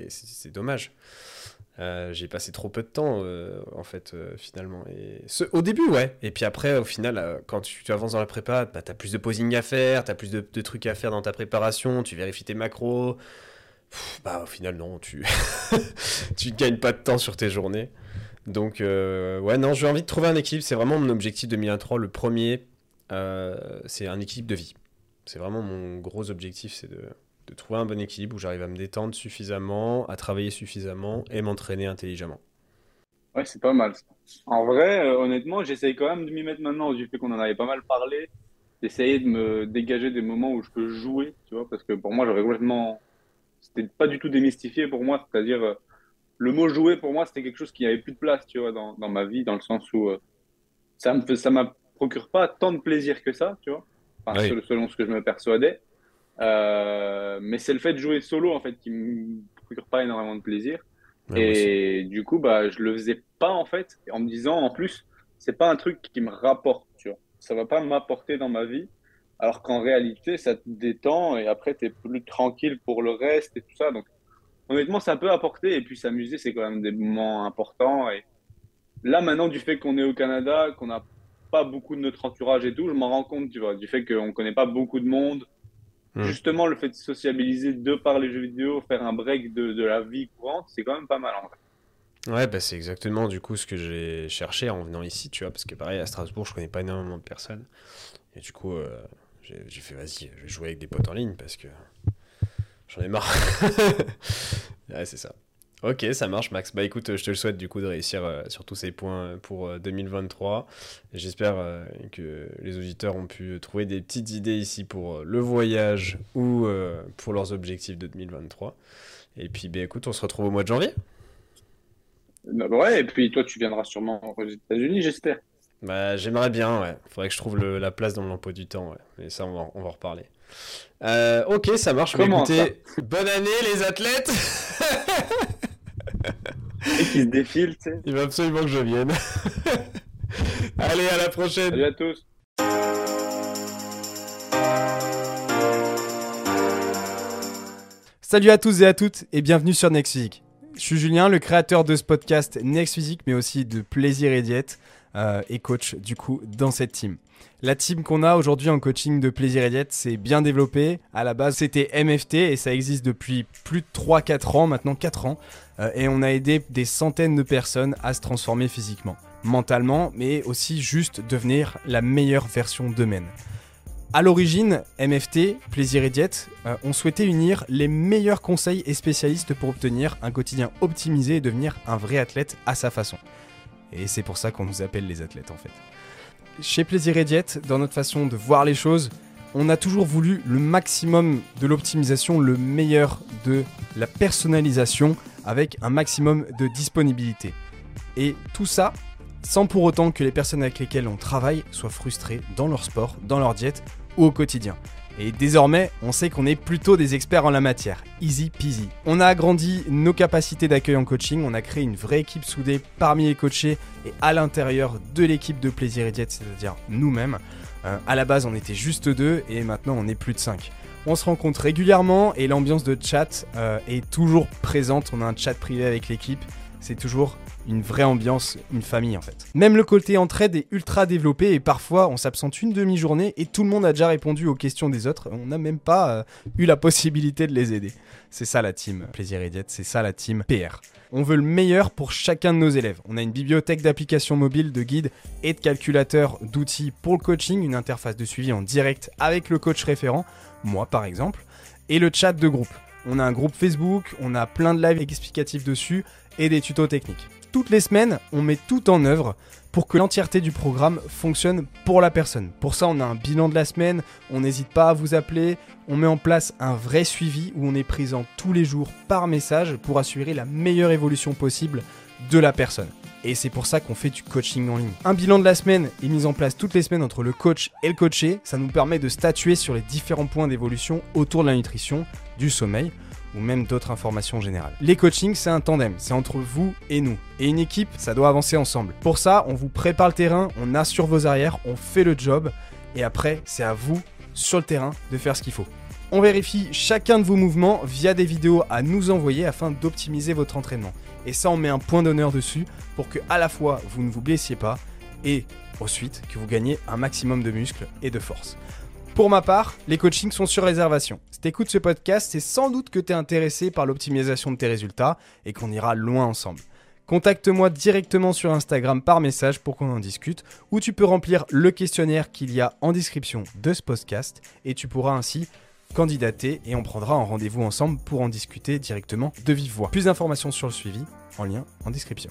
C'est 0.10 0.52
dommage. 0.52 0.92
Euh, 1.80 2.14
j'ai 2.14 2.28
passé 2.30 2.52
trop 2.54 2.70
peu 2.70 2.84
de 2.84 2.88
temps, 2.88 3.22
euh, 3.24 3.60
en 3.74 3.84
fait, 3.84 4.14
euh, 4.14 4.34
finalement. 4.38 4.86
Au 5.52 5.62
début, 5.62 5.88
ouais. 5.90 6.16
Et 6.22 6.32
puis 6.32 6.46
après, 6.46 6.78
au 6.78 6.86
final, 6.86 7.42
quand 7.48 7.62
tu, 7.62 7.92
avances 7.92 8.14
dans 8.14 8.20
la 8.20 8.26
prépa, 8.26 8.66
bah, 8.66 8.82
tu 8.82 8.92
as 8.92 8.96
plus 8.96 9.12
de 9.12 9.18
posing 9.18 9.54
à 9.56 9.62
faire, 9.62 10.06
tu 10.06 10.12
as 10.12 10.16
plus 10.16 10.32
de, 10.32 10.62
trucs 10.62 10.86
à 10.86 10.96
faire 10.96 11.12
dans 11.12 11.22
ta 11.22 11.34
préparation, 11.34 12.04
tu 12.04 12.16
vérifies 12.16 12.46
tes 12.46 12.54
macros. 12.54 13.18
bah, 14.24 14.42
au 14.44 14.46
final, 14.46 14.76
non, 14.78 15.00
tu 15.00 15.26
tu 16.38 16.52
gagnes 16.52 16.78
pas 16.78 16.94
de 16.94 17.00
temps 17.00 17.18
sur 17.18 17.36
tes 17.36 17.50
journées. 17.50 17.90
Donc, 18.48 18.78
ouais, 18.80 19.58
non, 19.58 19.74
j'ai 19.74 19.88
envie 19.88 20.02
de 20.02 20.08
trouver 20.08 20.28
un 20.30 20.36
équilibre. 20.36 20.66
C'est 20.66 20.76
vraiment 20.76 20.98
mon 20.98 21.10
objectif 21.10 21.50
2023. 21.50 22.00
Le 22.00 22.08
premier, 22.08 22.66
c'est 23.10 24.08
un 24.08 24.20
équilibre 24.22 24.48
de 24.48 24.56
vie. 24.56 24.76
C'est 25.26 25.40
vraiment 25.40 25.64
mon 25.64 25.98
gros 25.98 26.30
objectif, 26.30 26.74
c'est 26.76 26.88
de, 26.88 27.02
trouver 27.54 27.80
un 27.80 27.86
bon 27.86 28.00
équilibre 28.00 28.36
où 28.36 28.40
j'arrive 28.40 28.62
à 28.62 28.68
me 28.68 28.78
détendre 28.78 29.14
suffisamment, 29.14 30.06
à 30.08 30.16
travailler 30.16 30.50
suffisamment 30.50 31.24
et 31.30 31.42
m'entraîner 31.42 31.86
intelligemment. 31.86 32.40
Ouais, 33.36 33.46
c'est 33.46 33.62
pas 33.62 33.74
mal. 33.74 33.94
En 34.46 34.66
vrai, 34.66 35.06
euh, 35.06 35.18
honnêtement, 35.20 35.64
j'essaye 35.64 35.96
quand 35.96 36.08
même 36.08 36.26
de 36.26 36.32
m'y 36.32 36.44
mettre 36.44 36.62
maintenant, 36.62 36.94
du 36.94 37.08
fait 37.08 37.18
qu'on 37.18 37.32
en 37.32 37.40
avait 37.40 37.56
pas 37.56 37.66
mal 37.66 37.84
parlé, 37.84 38.30
d'essayer 38.82 39.20
de 39.20 39.28
me 39.28 39.66
dégager 39.68 40.10
des 40.10 40.22
moments 40.22 40.54
où 40.54 40.64
je 40.64 40.72
peux 40.72 40.88
jouer, 40.88 41.36
tu 41.48 41.56
vois, 41.56 41.70
parce 41.70 41.84
que 41.84 41.94
pour 41.94 42.14
moi, 42.14 42.26
j'aurais 42.26 42.42
complètement. 42.42 43.02
C'était 43.60 43.88
pas 43.88 44.08
du 44.08 44.20
tout 44.20 44.30
démystifié 44.30 44.88
pour 44.88 45.04
moi, 45.04 45.28
c'est-à-dire, 45.32 45.62
euh, 45.64 45.74
le 46.38 46.52
mot 46.52 46.70
jouer 46.70 46.98
pour 46.98 47.12
moi, 47.14 47.26
c'était 47.26 47.44
quelque 47.44 47.58
chose 47.58 47.72
qui 47.72 47.86
avait 47.86 47.98
plus 47.98 48.14
de 48.14 48.18
place, 48.18 48.46
tu 48.48 48.60
vois, 48.60 48.72
dans, 48.72 48.94
dans 48.94 49.10
ma 49.10 49.26
vie, 49.26 49.44
dans 49.44 49.56
le 49.56 49.62
sens 49.62 49.92
où 49.94 50.12
ça 50.98 51.14
me 51.14 51.36
ça 51.36 51.50
m'a 51.50 51.76
procure 51.96 52.30
pas 52.30 52.48
tant 52.48 52.72
de 52.72 52.80
plaisir 52.80 53.24
que 53.24 53.32
ça, 53.32 53.58
tu 53.62 53.72
vois, 53.72 53.86
selon 54.68 54.88
ce 54.88 54.96
que 54.96 55.06
je 55.06 55.12
me 55.12 55.24
persuadais. 55.24 55.82
Euh, 56.42 57.40
mais 57.42 57.58
c'est 57.58 57.74
le 57.74 57.80
fait 57.80 57.94
de 57.94 57.98
jouer 57.98 58.20
solo 58.20 58.54
en 58.54 58.60
fait 58.60 58.78
qui 58.80 58.90
me 58.90 59.42
procure 59.56 59.86
pas 59.86 60.04
énormément 60.04 60.36
de 60.36 60.42
plaisir. 60.42 60.80
et 61.36 62.04
du 62.04 62.24
coup, 62.24 62.40
bah, 62.40 62.70
je 62.70 62.82
le 62.82 62.94
faisais 62.94 63.24
pas 63.40 63.52
en 63.52 63.66
fait, 63.66 64.00
en 64.12 64.20
me 64.20 64.28
disant 64.28 64.58
en 64.58 64.70
plus, 64.70 65.06
c'est 65.38 65.58
pas 65.58 65.70
un 65.70 65.76
truc 65.76 66.02
qui 66.02 66.22
me 66.22 66.30
rapporte, 66.30 66.88
tu 66.98 67.10
vois. 67.10 67.18
Ça 67.40 67.56
va 67.56 67.66
pas 67.66 67.82
m'apporter 67.82 68.38
dans 68.38 68.50
ma 68.50 68.66
vie, 68.66 68.88
alors 69.40 69.62
qu'en 69.62 69.82
réalité, 69.82 70.38
ça 70.38 70.56
te 70.56 70.62
détend 70.66 71.38
et 71.38 71.48
après, 71.48 71.76
tu 71.76 71.86
es 71.86 71.90
plus 71.90 72.24
tranquille 72.24 72.80
pour 72.86 73.02
le 73.02 73.12
reste 73.12 73.58
et 73.58 73.62
tout 73.62 73.76
ça. 73.76 73.92
Donc, 73.92 74.06
honnêtement, 74.70 75.00
ça 75.00 75.18
peut 75.18 75.32
apporter 75.32 75.76
et 75.76 75.82
puis 75.82 75.98
s'amuser, 75.98 76.38
c'est 76.38 76.54
quand 76.54 76.70
même 76.70 76.82
des 76.82 76.92
moments 76.92 77.46
importants. 77.46 78.10
Et 78.10 78.24
là, 79.04 79.22
maintenant, 79.22 79.48
du 79.48 79.60
fait 79.60 79.78
qu'on 79.78 79.98
est 79.98 80.04
au 80.04 80.14
Canada, 80.14 80.74
qu'on 80.78 80.90
a 80.90 81.06
pas 81.52 81.64
beaucoup 81.64 81.96
de 81.96 82.02
notre 82.02 82.26
entourage 82.26 82.66
et 82.66 82.74
tout, 82.74 82.88
je 82.88 82.94
m'en 82.94 83.10
rends 83.10 83.24
compte, 83.24 83.50
tu 83.50 83.60
vois, 83.60 83.76
du 83.76 83.88
fait 83.88 84.06
qu'on 84.06 84.32
connaît 84.32 84.54
pas 84.54 84.66
beaucoup 84.66 85.00
de 85.00 85.08
monde. 85.08 85.46
Hmm. 86.16 86.24
Justement, 86.24 86.66
le 86.66 86.76
fait 86.76 86.90
de 86.90 86.96
sociabiliser 86.96 87.74
de 87.74 87.96
par 87.96 88.20
les 88.20 88.32
jeux 88.32 88.42
vidéo, 88.42 88.82
faire 88.88 89.04
un 89.04 89.14
break 89.14 89.54
de, 89.54 89.74
de 89.74 89.84
la 89.84 90.02
vie 90.02 90.30
courante, 90.38 90.66
c'est 90.70 90.84
quand 90.84 90.96
même 90.96 91.08
pas 91.08 91.20
mal 91.20 91.34
en 91.44 91.48
vrai. 91.48 91.58
Ouais, 92.28 92.48
bah 92.48 92.60
c'est 92.60 92.76
exactement 92.76 93.28
du 93.28 93.40
coup 93.40 93.56
ce 93.56 93.68
que 93.68 93.78
j'ai 93.78 94.30
cherché 94.30 94.70
en 94.70 94.84
venant 94.84 95.04
ici, 95.04 95.30
tu 95.30 95.44
vois, 95.44 95.52
parce 95.52 95.66
que 95.66 95.76
pareil, 95.76 96.00
à 96.00 96.08
Strasbourg, 96.08 96.46
je 96.46 96.54
connais 96.56 96.68
pas 96.68 96.82
énormément 96.82 97.18
de 97.18 97.24
personnes. 97.24 97.66
Et 98.36 98.40
du 98.40 98.52
coup, 98.52 98.74
euh, 98.74 99.00
j'ai 99.44 99.82
fait, 99.82 99.94
vas-y, 99.94 100.32
je 100.36 100.42
vais 100.42 100.48
jouer 100.48 100.68
avec 100.70 100.80
des 100.80 100.88
potes 100.88 101.08
en 101.08 101.14
ligne 101.14 101.36
parce 101.36 101.56
que 101.56 101.68
j'en 102.88 103.02
ai 103.02 103.08
marre. 103.08 103.32
ouais, 104.90 105.06
c'est 105.06 105.18
ça. 105.18 105.36
Ok, 105.84 106.06
ça 106.14 106.28
marche, 106.28 106.52
Max. 106.52 106.74
Bah 106.74 106.84
écoute, 106.84 107.16
je 107.16 107.24
te 107.24 107.30
le 107.30 107.36
souhaite 107.36 107.58
du 107.58 107.68
coup 107.68 107.82
de 107.82 107.86
réussir 107.86 108.24
euh, 108.24 108.44
sur 108.48 108.64
tous 108.64 108.76
ces 108.76 108.92
points 108.92 109.38
pour 109.42 109.78
2023. 109.78 110.68
Euh, 110.68 110.72
J'espère 111.14 111.56
euh, 111.58 111.84
que 112.12 112.48
les 112.62 112.78
auditeurs 112.78 113.16
ont 113.16 113.28
pu 113.28 113.60
trouver 113.62 113.86
des 113.86 114.02
petites 114.02 114.32
idées 114.32 114.56
ici 114.56 114.84
pour 114.84 115.24
le 115.24 115.40
voyage 115.40 116.18
ou 116.34 116.68
pour 117.18 117.34
leurs 117.34 117.52
objectifs 117.52 117.98
de 117.98 118.08
2023. 118.08 118.76
Et 119.38 119.50
puis, 119.50 119.68
bah 119.68 119.82
écoute, 119.82 120.08
on 120.08 120.14
se 120.14 120.22
retrouve 120.22 120.46
au 120.46 120.52
mois 120.52 120.64
de 120.64 120.70
janvier. 120.70 120.90
Bah, 122.46 122.68
ouais, 122.68 123.02
et 123.02 123.04
puis 123.04 123.30
toi, 123.32 123.44
tu 123.44 123.60
viendras 123.60 123.84
sûrement 123.84 124.34
aux 124.38 124.48
États-Unis, 124.48 125.02
j'espère. 125.02 125.40
Bah, 125.82 126.16
j'aimerais 126.16 126.50
bien, 126.50 126.82
ouais. 126.82 126.96
Faudrait 127.10 127.28
que 127.28 127.34
je 127.34 127.40
trouve 127.40 127.58
la 127.58 127.92
place 127.92 128.14
dans 128.14 128.26
l'emploi 128.26 128.54
du 128.54 128.66
temps, 128.66 128.92
ouais. 128.92 128.98
Mais 129.18 129.30
ça, 129.30 129.46
on 129.46 129.54
va, 129.54 129.68
on 129.76 129.82
va 129.82 129.90
en 129.90 129.92
reparler. 129.92 130.24
ok, 131.48 131.78
ça 131.78 131.94
marche. 131.94 132.18
Bah, 132.18 132.26
écoutez, 132.26 132.82
bonne 133.04 133.28
année, 133.28 133.50
les 133.74 133.84
athlètes 133.84 134.32
qui 137.12 137.22
se 137.22 137.26
défile, 137.26 137.76
tu 137.78 137.90
sais. 137.90 138.00
Il 138.06 138.16
va 138.16 138.24
absolument 138.24 138.62
que 138.62 138.68
je 138.68 138.80
vienne. 138.80 139.12
Allez, 140.78 141.08
à 141.08 141.18
la 141.18 141.30
prochaine. 141.30 141.70
Salut 141.72 141.84
à 141.84 141.92
tous. 141.92 142.26
Salut 148.22 148.50
à 148.50 148.58
tous 148.58 148.82
et 148.82 148.86
à 148.86 148.94
toutes 148.94 149.26
et 149.34 149.42
bienvenue 149.42 149.74
sur 149.74 149.90
Next 149.90 150.14
Physique. 150.14 150.44
Je 150.76 150.82
suis 150.82 150.98
Julien, 150.98 151.30
le 151.30 151.40
créateur 151.40 151.84
de 151.86 151.96
ce 151.96 152.04
podcast 152.04 152.60
Next 152.62 152.96
Physique, 152.96 153.22
mais 153.26 153.34
aussi 153.34 153.66
de 153.66 153.82
Plaisir 153.82 154.32
et 154.32 154.42
Diète 154.42 154.80
euh, 155.16 155.42
et 155.50 155.60
coach 155.60 155.96
du 155.96 156.16
coup 156.16 156.42
dans 156.46 156.72
cette 156.72 156.92
team. 156.92 157.18
La 157.62 157.76
team 157.76 158.04
qu'on 158.04 158.22
a 158.22 158.36
aujourd'hui 158.36 158.70
en 158.70 158.80
coaching 158.80 159.20
de 159.20 159.30
plaisir 159.30 159.64
et 159.64 159.70
diète, 159.70 159.92
c'est 159.92 160.18
bien 160.18 160.42
développé. 160.42 161.00
À 161.14 161.24
la 161.24 161.34
base, 161.34 161.56
c'était 161.56 161.90
MFT 162.04 162.36
et 162.36 162.58
ça 162.58 162.74
existe 162.74 163.04
depuis 163.04 163.46
plus 163.64 163.82
de 163.82 163.88
3-4 163.94 164.58
ans, 164.58 164.68
maintenant 164.68 164.94
4 164.94 165.26
ans. 165.26 165.40
Euh, 165.80 165.92
et 165.96 166.08
on 166.08 166.22
a 166.22 166.28
aidé 166.28 166.64
des 166.70 166.86
centaines 166.86 167.36
de 167.36 167.44
personnes 167.44 167.96
à 168.04 168.14
se 168.14 168.22
transformer 168.22 168.68
physiquement, 168.68 169.18
mentalement, 169.44 170.12
mais 170.16 170.44
aussi 170.44 170.82
juste 170.82 171.22
devenir 171.28 171.78
la 171.86 172.02
meilleure 172.02 172.48
version 172.48 172.90
d'eux-mêmes. 172.90 173.28
À 174.14 174.22
l'origine, 174.22 174.84
MFT, 174.98 175.58
Plaisir 175.72 176.06
et 176.06 176.10
Diète, 176.10 176.50
euh, 176.66 176.78
on 176.86 176.94
souhaitait 176.94 177.26
unir 177.26 177.66
les 177.68 177.90
meilleurs 177.90 178.42
conseils 178.42 178.82
et 178.86 178.94
spécialistes 178.94 179.54
pour 179.54 179.70
obtenir 179.70 180.18
un 180.22 180.32
quotidien 180.32 180.72
optimisé 180.80 181.38
et 181.38 181.42
devenir 181.42 181.78
un 181.86 181.98
vrai 181.98 182.18
athlète 182.18 182.56
à 182.66 182.76
sa 182.76 182.92
façon. 182.92 183.18
Et 183.92 184.08
c'est 184.08 184.24
pour 184.24 184.38
ça 184.38 184.52
qu'on 184.52 184.66
nous 184.66 184.82
appelle 184.82 185.08
les 185.08 185.22
athlètes 185.22 185.52
en 185.52 185.58
fait. 185.58 185.70
Chez 186.62 186.86
Plaisir 186.86 187.18
et 187.18 187.26
Diète, 187.26 187.60
dans 187.68 187.78
notre 187.78 187.94
façon 187.94 188.26
de 188.26 188.38
voir 188.38 188.64
les 188.64 188.76
choses, 188.76 189.10
on 189.54 189.68
a 189.68 189.76
toujours 189.76 190.06
voulu 190.06 190.42
le 190.46 190.60
maximum 190.60 191.42
de 191.60 191.68
l'optimisation, 191.68 192.40
le 192.40 192.56
meilleur 192.56 193.20
de 193.46 193.64
la 193.96 194.08
personnalisation, 194.08 195.16
avec 195.46 195.78
un 195.82 195.90
maximum 195.90 196.46
de 196.60 196.68
disponibilité. 196.68 197.54
Et 198.18 198.36
tout 198.54 198.66
ça 198.66 198.94
sans 199.46 199.68
pour 199.68 199.84
autant 199.84 200.12
que 200.12 200.24
les 200.24 200.32
personnes 200.32 200.64
avec 200.64 200.80
lesquelles 200.80 201.08
on 201.08 201.18
travaille 201.18 201.64
soient 201.72 201.90
frustrées 201.90 202.42
dans 202.58 202.68
leur 202.68 202.84
sport, 202.84 203.16
dans 203.22 203.40
leur 203.40 203.54
diète 203.54 203.84
ou 204.18 204.26
au 204.26 204.32
quotidien. 204.32 204.76
Et 205.18 205.32
désormais, 205.32 205.92
on 206.02 206.12
sait 206.12 206.30
qu'on 206.30 206.46
est 206.46 206.58
plutôt 206.58 206.98
des 206.98 207.16
experts 207.16 207.46
en 207.46 207.50
la 207.50 207.62
matière. 207.62 208.04
Easy 208.22 208.50
peasy. 208.50 208.90
On 209.06 209.22
a 209.22 209.28
agrandi 209.28 209.84
nos 209.88 210.12
capacités 210.12 210.68
d'accueil 210.68 210.98
en 210.98 211.06
coaching, 211.06 211.44
on 211.46 211.54
a 211.54 211.62
créé 211.62 211.84
une 211.84 211.96
vraie 211.96 212.20
équipe 212.20 212.44
soudée 212.44 212.82
parmi 212.98 213.28
les 213.28 213.36
coachés 213.36 213.78
et 214.06 214.14
à 214.22 214.34
l'intérieur 214.34 215.00
de 215.14 215.24
l'équipe 215.24 215.60
de 215.62 215.70
Plaisir 215.70 216.06
et 216.06 216.12
Diète, 216.12 216.32
c'est-à-dire 216.32 216.76
nous-mêmes. 216.90 217.38
Euh, 217.86 217.98
à 218.08 218.16
la 218.16 218.26
base, 218.26 218.46
on 218.46 218.56
était 218.56 218.74
juste 218.74 219.08
deux 219.08 219.44
et 219.48 219.64
maintenant 219.64 219.96
on 219.98 220.08
est 220.08 220.16
plus 220.16 220.34
de 220.34 220.40
cinq. 220.40 220.72
On 221.08 221.16
se 221.16 221.26
rencontre 221.26 221.62
régulièrement 221.62 222.34
et 222.34 222.48
l'ambiance 222.48 222.84
de 222.84 222.98
chat 223.00 223.46
euh, 223.56 223.78
est 223.88 224.10
toujours 224.10 224.48
présente. 224.64 225.12
On 225.14 225.22
a 225.22 225.26
un 225.26 225.36
chat 225.36 225.54
privé 225.54 225.86
avec 225.86 226.08
l'équipe. 226.08 226.44
C'est 226.80 226.96
toujours 226.96 227.38
une 227.68 227.82
vraie 227.82 228.04
ambiance, 228.04 228.58
une 228.74 228.82
famille 228.82 229.16
en 229.16 229.22
fait. 229.22 229.46
Même 229.54 229.76
le 229.76 229.84
côté 229.84 230.18
entraide 230.18 230.56
est 230.56 230.68
ultra 230.72 231.06
développé 231.06 231.54
et 231.54 231.60
parfois 231.60 232.10
on 232.10 232.18
s'absente 232.18 232.62
une 232.62 232.74
demi-journée 232.74 233.36
et 233.38 233.46
tout 233.46 233.64
le 233.64 233.70
monde 233.70 233.86
a 233.86 233.94
déjà 233.94 234.08
répondu 234.08 234.48
aux 234.48 234.56
questions 234.56 234.90
des 234.90 235.06
autres. 235.06 235.30
On 235.32 235.46
n'a 235.46 235.60
même 235.60 235.80
pas 235.80 236.10
euh, 236.10 236.24
eu 236.58 236.66
la 236.66 236.76
possibilité 236.76 237.46
de 237.46 237.54
les 237.54 237.74
aider. 237.74 237.94
C'est 238.32 238.46
ça 238.46 238.64
la 238.64 238.74
team 238.74 239.06
Plaisir 239.14 239.42
et 239.42 239.50
Diète, 239.50 239.70
c'est 239.70 239.84
ça 239.84 240.02
la 240.02 240.12
team 240.12 240.44
PR. 240.48 240.82
On 241.12 241.24
veut 241.24 241.36
le 241.36 241.44
meilleur 241.44 241.92
pour 241.92 242.12
chacun 242.12 242.54
de 242.54 242.58
nos 242.58 242.70
élèves. 242.70 243.00
On 243.08 243.16
a 243.16 243.22
une 243.22 243.32
bibliothèque 243.32 243.82
d'applications 243.82 244.36
mobiles, 244.36 244.72
de 244.72 244.84
guides 244.84 245.12
et 245.44 245.54
de 245.54 245.60
calculateurs 245.60 246.40
d'outils 246.42 246.92
pour 246.92 247.14
le 247.14 247.20
coaching, 247.20 247.64
une 247.64 247.76
interface 247.76 248.18
de 248.18 248.26
suivi 248.26 248.52
en 248.52 248.62
direct 248.62 249.12
avec 249.20 249.50
le 249.50 249.60
coach 249.60 249.84
référent, 249.84 250.26
moi 250.66 250.86
par 250.86 251.06
exemple, 251.06 251.46
et 251.88 252.00
le 252.00 252.10
chat 252.14 252.34
de 252.34 252.48
groupe. 252.48 252.74
On 253.08 253.20
a 253.20 253.24
un 253.24 253.32
groupe 253.32 253.54
Facebook, 253.56 254.16
on 254.22 254.36
a 254.36 254.46
plein 254.46 254.74
de 254.74 254.82
lives 254.82 255.02
explicatifs 255.02 255.64
dessus 255.64 256.04
et 256.40 256.50
des 256.50 256.60
tutos 256.60 256.88
techniques 256.88 257.30
toutes 257.56 257.70
les 257.70 257.80
semaines, 257.80 258.20
on 258.34 258.42
met 258.42 258.58
tout 258.68 258.90
en 258.90 259.06
œuvre 259.06 259.34
pour 259.72 259.88
que 259.88 259.98
l'entièreté 259.98 260.42
du 260.42 260.52
programme 260.52 261.00
fonctionne 261.08 261.66
pour 261.86 262.02
la 262.02 262.12
personne. 262.12 262.50
Pour 262.60 262.76
ça, 262.76 262.86
on 262.90 263.00
a 263.00 263.06
un 263.06 263.16
bilan 263.16 263.48
de 263.48 263.56
la 263.56 263.64
semaine, 263.64 264.02
on 264.30 264.42
n'hésite 264.42 264.68
pas 264.68 264.90
à 264.90 264.94
vous 264.94 265.16
appeler, 265.16 265.58
on 265.88 265.96
met 265.96 266.06
en 266.06 266.18
place 266.18 266.54
un 266.60 266.74
vrai 266.74 267.06
suivi 267.06 267.54
où 267.56 267.66
on 267.66 267.74
est 267.74 267.86
présent 267.86 268.26
tous 268.36 268.52
les 268.52 268.66
jours 268.66 268.90
par 269.08 269.28
message 269.28 269.78
pour 269.78 270.00
assurer 270.00 270.34
la 270.34 270.44
meilleure 270.44 270.92
évolution 270.92 271.32
possible 271.32 271.82
de 272.30 272.40
la 272.40 272.52
personne. 272.52 272.90
Et 273.28 273.34
c'est 273.34 273.50
pour 273.50 273.66
ça 273.66 273.80
qu'on 273.80 273.96
fait 273.96 274.12
du 274.12 274.22
coaching 274.22 274.70
en 274.70 274.78
ligne. 274.78 274.92
Un 275.04 275.16
bilan 275.16 275.40
de 275.40 275.44
la 275.44 275.56
semaine 275.56 275.90
est 276.04 276.08
mis 276.08 276.28
en 276.28 276.34
place 276.34 276.56
toutes 276.56 276.76
les 276.76 276.84
semaines 276.84 277.02
entre 277.02 277.24
le 277.24 277.34
coach 277.34 277.72
et 277.82 277.88
le 277.88 277.96
coaché. 277.96 278.40
Ça 278.44 278.60
nous 278.60 278.68
permet 278.68 279.00
de 279.00 279.10
statuer 279.10 279.56
sur 279.56 279.74
les 279.74 279.82
différents 279.82 280.28
points 280.28 280.48
d'évolution 280.48 281.02
autour 281.16 281.42
de 281.42 281.50
la 281.50 281.56
nutrition, 281.56 282.06
du 282.38 282.52
sommeil 282.52 282.92
ou 283.36 283.40
même 283.40 283.66
d'autres 283.66 283.90
informations 283.90 284.42
générales. 284.42 284.74
Les 284.80 284.96
coachings, 284.96 285.34
c'est 285.34 285.50
un 285.50 285.60
tandem, 285.60 285.96
c'est 285.98 286.14
entre 286.14 286.38
vous 286.38 286.76
et 286.92 287.02
nous. 287.02 287.18
Et 287.40 287.48
une 287.48 287.58
équipe, 287.58 287.90
ça 287.98 288.14
doit 288.14 288.30
avancer 288.30 288.58
ensemble. 288.58 288.94
Pour 289.02 289.18
ça, 289.18 289.44
on 289.48 289.56
vous 289.56 289.70
prépare 289.70 290.08
le 290.08 290.14
terrain, 290.14 290.48
on 290.62 290.76
assure 290.76 291.08
vos 291.08 291.26
arrières, 291.26 291.58
on 291.66 291.76
fait 291.76 292.04
le 292.04 292.16
job 292.16 292.52
Et 292.96 293.04
après, 293.04 293.42
c'est 293.44 293.64
à 293.64 293.74
vous, 293.74 294.02
sur 294.36 294.60
le 294.60 294.64
terrain, 294.64 294.92
de 295.12 295.18
faire 295.18 295.36
ce 295.36 295.42
qu'il 295.42 295.52
faut. 295.52 295.66
On 296.12 296.22
vérifie 296.22 296.68
chacun 296.72 297.18
de 297.18 297.24
vos 297.24 297.36
mouvements 297.36 297.82
via 297.84 298.14
des 298.14 298.26
vidéos 298.26 298.64
à 298.70 298.84
nous 298.84 299.10
envoyer 299.10 299.46
afin 299.46 299.72
d'optimiser 299.72 300.34
votre 300.34 300.56
entraînement. 300.56 300.94
Et 301.26 301.34
ça, 301.34 301.50
on 301.50 301.58
met 301.58 301.70
un 301.70 301.80
point 301.80 302.04
d'honneur 302.04 302.32
dessus 302.32 302.66
pour 302.96 303.10
que 303.10 303.20
à 303.28 303.40
la 303.40 303.50
fois 303.50 303.82
vous 303.90 304.04
ne 304.04 304.12
vous 304.12 304.22
blessiez 304.22 304.56
pas 304.56 304.78
et 305.24 305.46
ensuite 305.80 306.22
que 306.30 306.38
vous 306.38 306.46
gagnez 306.46 306.78
un 306.88 306.98
maximum 306.98 307.42
de 307.42 307.52
muscles 307.52 307.88
et 308.04 308.12
de 308.12 308.20
force. 308.20 308.56
Pour 309.16 309.30
ma 309.30 309.42
part, 309.42 309.76
les 309.88 309.98
coachings 309.98 310.32
sont 310.32 310.46
sur 310.46 310.64
réservation. 310.64 311.20
Si 311.32 311.40
tu 311.40 311.48
écoutes 311.48 311.70
ce 311.70 311.78
podcast, 311.80 312.30
c'est 312.32 312.40
sans 312.40 312.70
doute 312.70 312.90
que 312.90 313.00
tu 313.00 313.12
es 313.12 313.16
intéressé 313.16 313.72
par 313.72 313.86
l'optimisation 313.86 314.52
de 314.52 314.58
tes 314.58 314.68
résultats 314.68 315.18
et 315.46 315.54
qu'on 315.54 315.72
ira 315.72 315.96
loin 315.96 316.26
ensemble. 316.26 316.62
Contacte-moi 317.08 317.70
directement 317.70 318.34
sur 318.34 318.52
Instagram 318.52 319.02
par 319.02 319.22
message 319.22 319.60
pour 319.60 319.78
qu'on 319.78 319.92
en 319.92 320.00
discute, 320.00 320.44
ou 320.72 320.80
tu 320.80 320.92
peux 320.92 321.06
remplir 321.06 321.46
le 321.50 321.72
questionnaire 321.72 322.32
qu'il 322.32 322.52
y 322.52 322.62
a 322.62 322.74
en 322.82 322.92
description 322.92 323.44
de 323.62 323.74
ce 323.74 323.82
podcast 323.82 324.42
et 324.66 324.74
tu 324.74 324.88
pourras 324.88 325.14
ainsi 325.14 325.48
candidater 325.94 326.62
et 326.66 326.76
on 326.76 326.84
prendra 326.84 327.16
un 327.16 327.24
rendez-vous 327.24 327.64
ensemble 327.64 328.00
pour 328.00 328.22
en 328.22 328.30
discuter 328.30 328.80
directement 328.80 329.34
de 329.46 329.54
vive 329.54 329.72
voix. 329.72 329.92
Plus 329.92 330.06
d'informations 330.06 330.52
sur 330.52 330.68
le 330.68 330.74
suivi 330.74 331.04
en 331.38 331.46
lien 331.46 331.66
en 331.86 331.92
description. 331.92 332.30